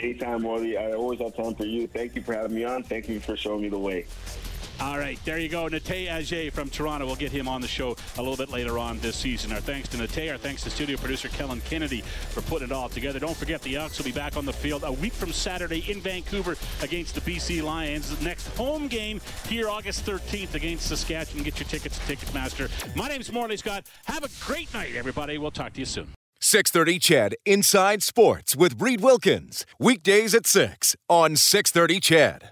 Anytime, 0.00 0.42
Wally. 0.42 0.76
I 0.78 0.92
always 0.92 1.20
have 1.20 1.36
time 1.36 1.54
for 1.54 1.64
you. 1.64 1.86
Thank 1.86 2.16
you 2.16 2.22
for 2.22 2.32
having 2.32 2.56
me 2.56 2.64
on. 2.64 2.82
Thank 2.82 3.08
you 3.08 3.20
for 3.20 3.36
showing 3.36 3.62
me 3.62 3.68
the 3.68 3.78
way. 3.78 4.06
All 4.80 4.98
right, 4.98 5.18
there 5.26 5.38
you 5.38 5.50
go. 5.50 5.68
Nate 5.68 6.08
Auger 6.10 6.50
from 6.50 6.70
Toronto. 6.70 7.04
We'll 7.04 7.14
get 7.14 7.30
him 7.30 7.46
on 7.46 7.60
the 7.60 7.68
show 7.68 7.96
a 8.16 8.22
little 8.22 8.36
bit 8.36 8.48
later 8.48 8.78
on 8.78 8.98
this 9.00 9.14
season. 9.14 9.52
Our 9.52 9.60
thanks 9.60 9.90
to 9.90 9.98
Nate. 9.98 10.30
Our 10.30 10.38
thanks 10.38 10.62
to 10.62 10.70
studio 10.70 10.96
producer 10.96 11.28
Kellen 11.28 11.60
Kennedy 11.68 12.00
for 12.30 12.40
putting 12.40 12.68
it 12.68 12.72
all 12.72 12.88
together. 12.88 13.18
Don't 13.18 13.36
forget 13.36 13.60
the 13.60 13.76
Elks 13.76 13.98
will 13.98 14.06
be 14.06 14.12
back 14.12 14.38
on 14.38 14.46
the 14.46 14.54
field 14.54 14.82
a 14.84 14.92
week 14.92 15.12
from 15.12 15.32
Saturday 15.32 15.84
in 15.90 16.00
Vancouver 16.00 16.56
against 16.80 17.14
the 17.14 17.20
BC 17.20 17.62
Lions. 17.62 18.18
Next 18.22 18.48
home 18.56 18.88
game 18.88 19.20
here 19.46 19.68
August 19.68 20.06
13th 20.06 20.54
against 20.54 20.86
Saskatchewan. 20.88 21.44
Get 21.44 21.60
your 21.60 21.68
tickets 21.68 22.00
at 22.00 22.16
Ticketmaster. 22.16 22.70
My 22.96 23.08
name's 23.08 23.30
Morley 23.30 23.58
Scott. 23.58 23.84
Have 24.06 24.24
a 24.24 24.30
great 24.42 24.72
night, 24.72 24.94
everybody. 24.96 25.36
We'll 25.36 25.50
talk 25.50 25.74
to 25.74 25.80
you 25.80 25.86
soon. 25.86 26.08
630 26.40 26.98
CHED 26.98 27.34
Inside 27.44 28.02
Sports 28.02 28.56
with 28.56 28.80
Reed 28.80 29.02
Wilkins. 29.02 29.66
Weekdays 29.78 30.34
at 30.34 30.46
6 30.46 30.96
on 31.10 31.36
630 31.36 32.00
CHED. 32.00 32.48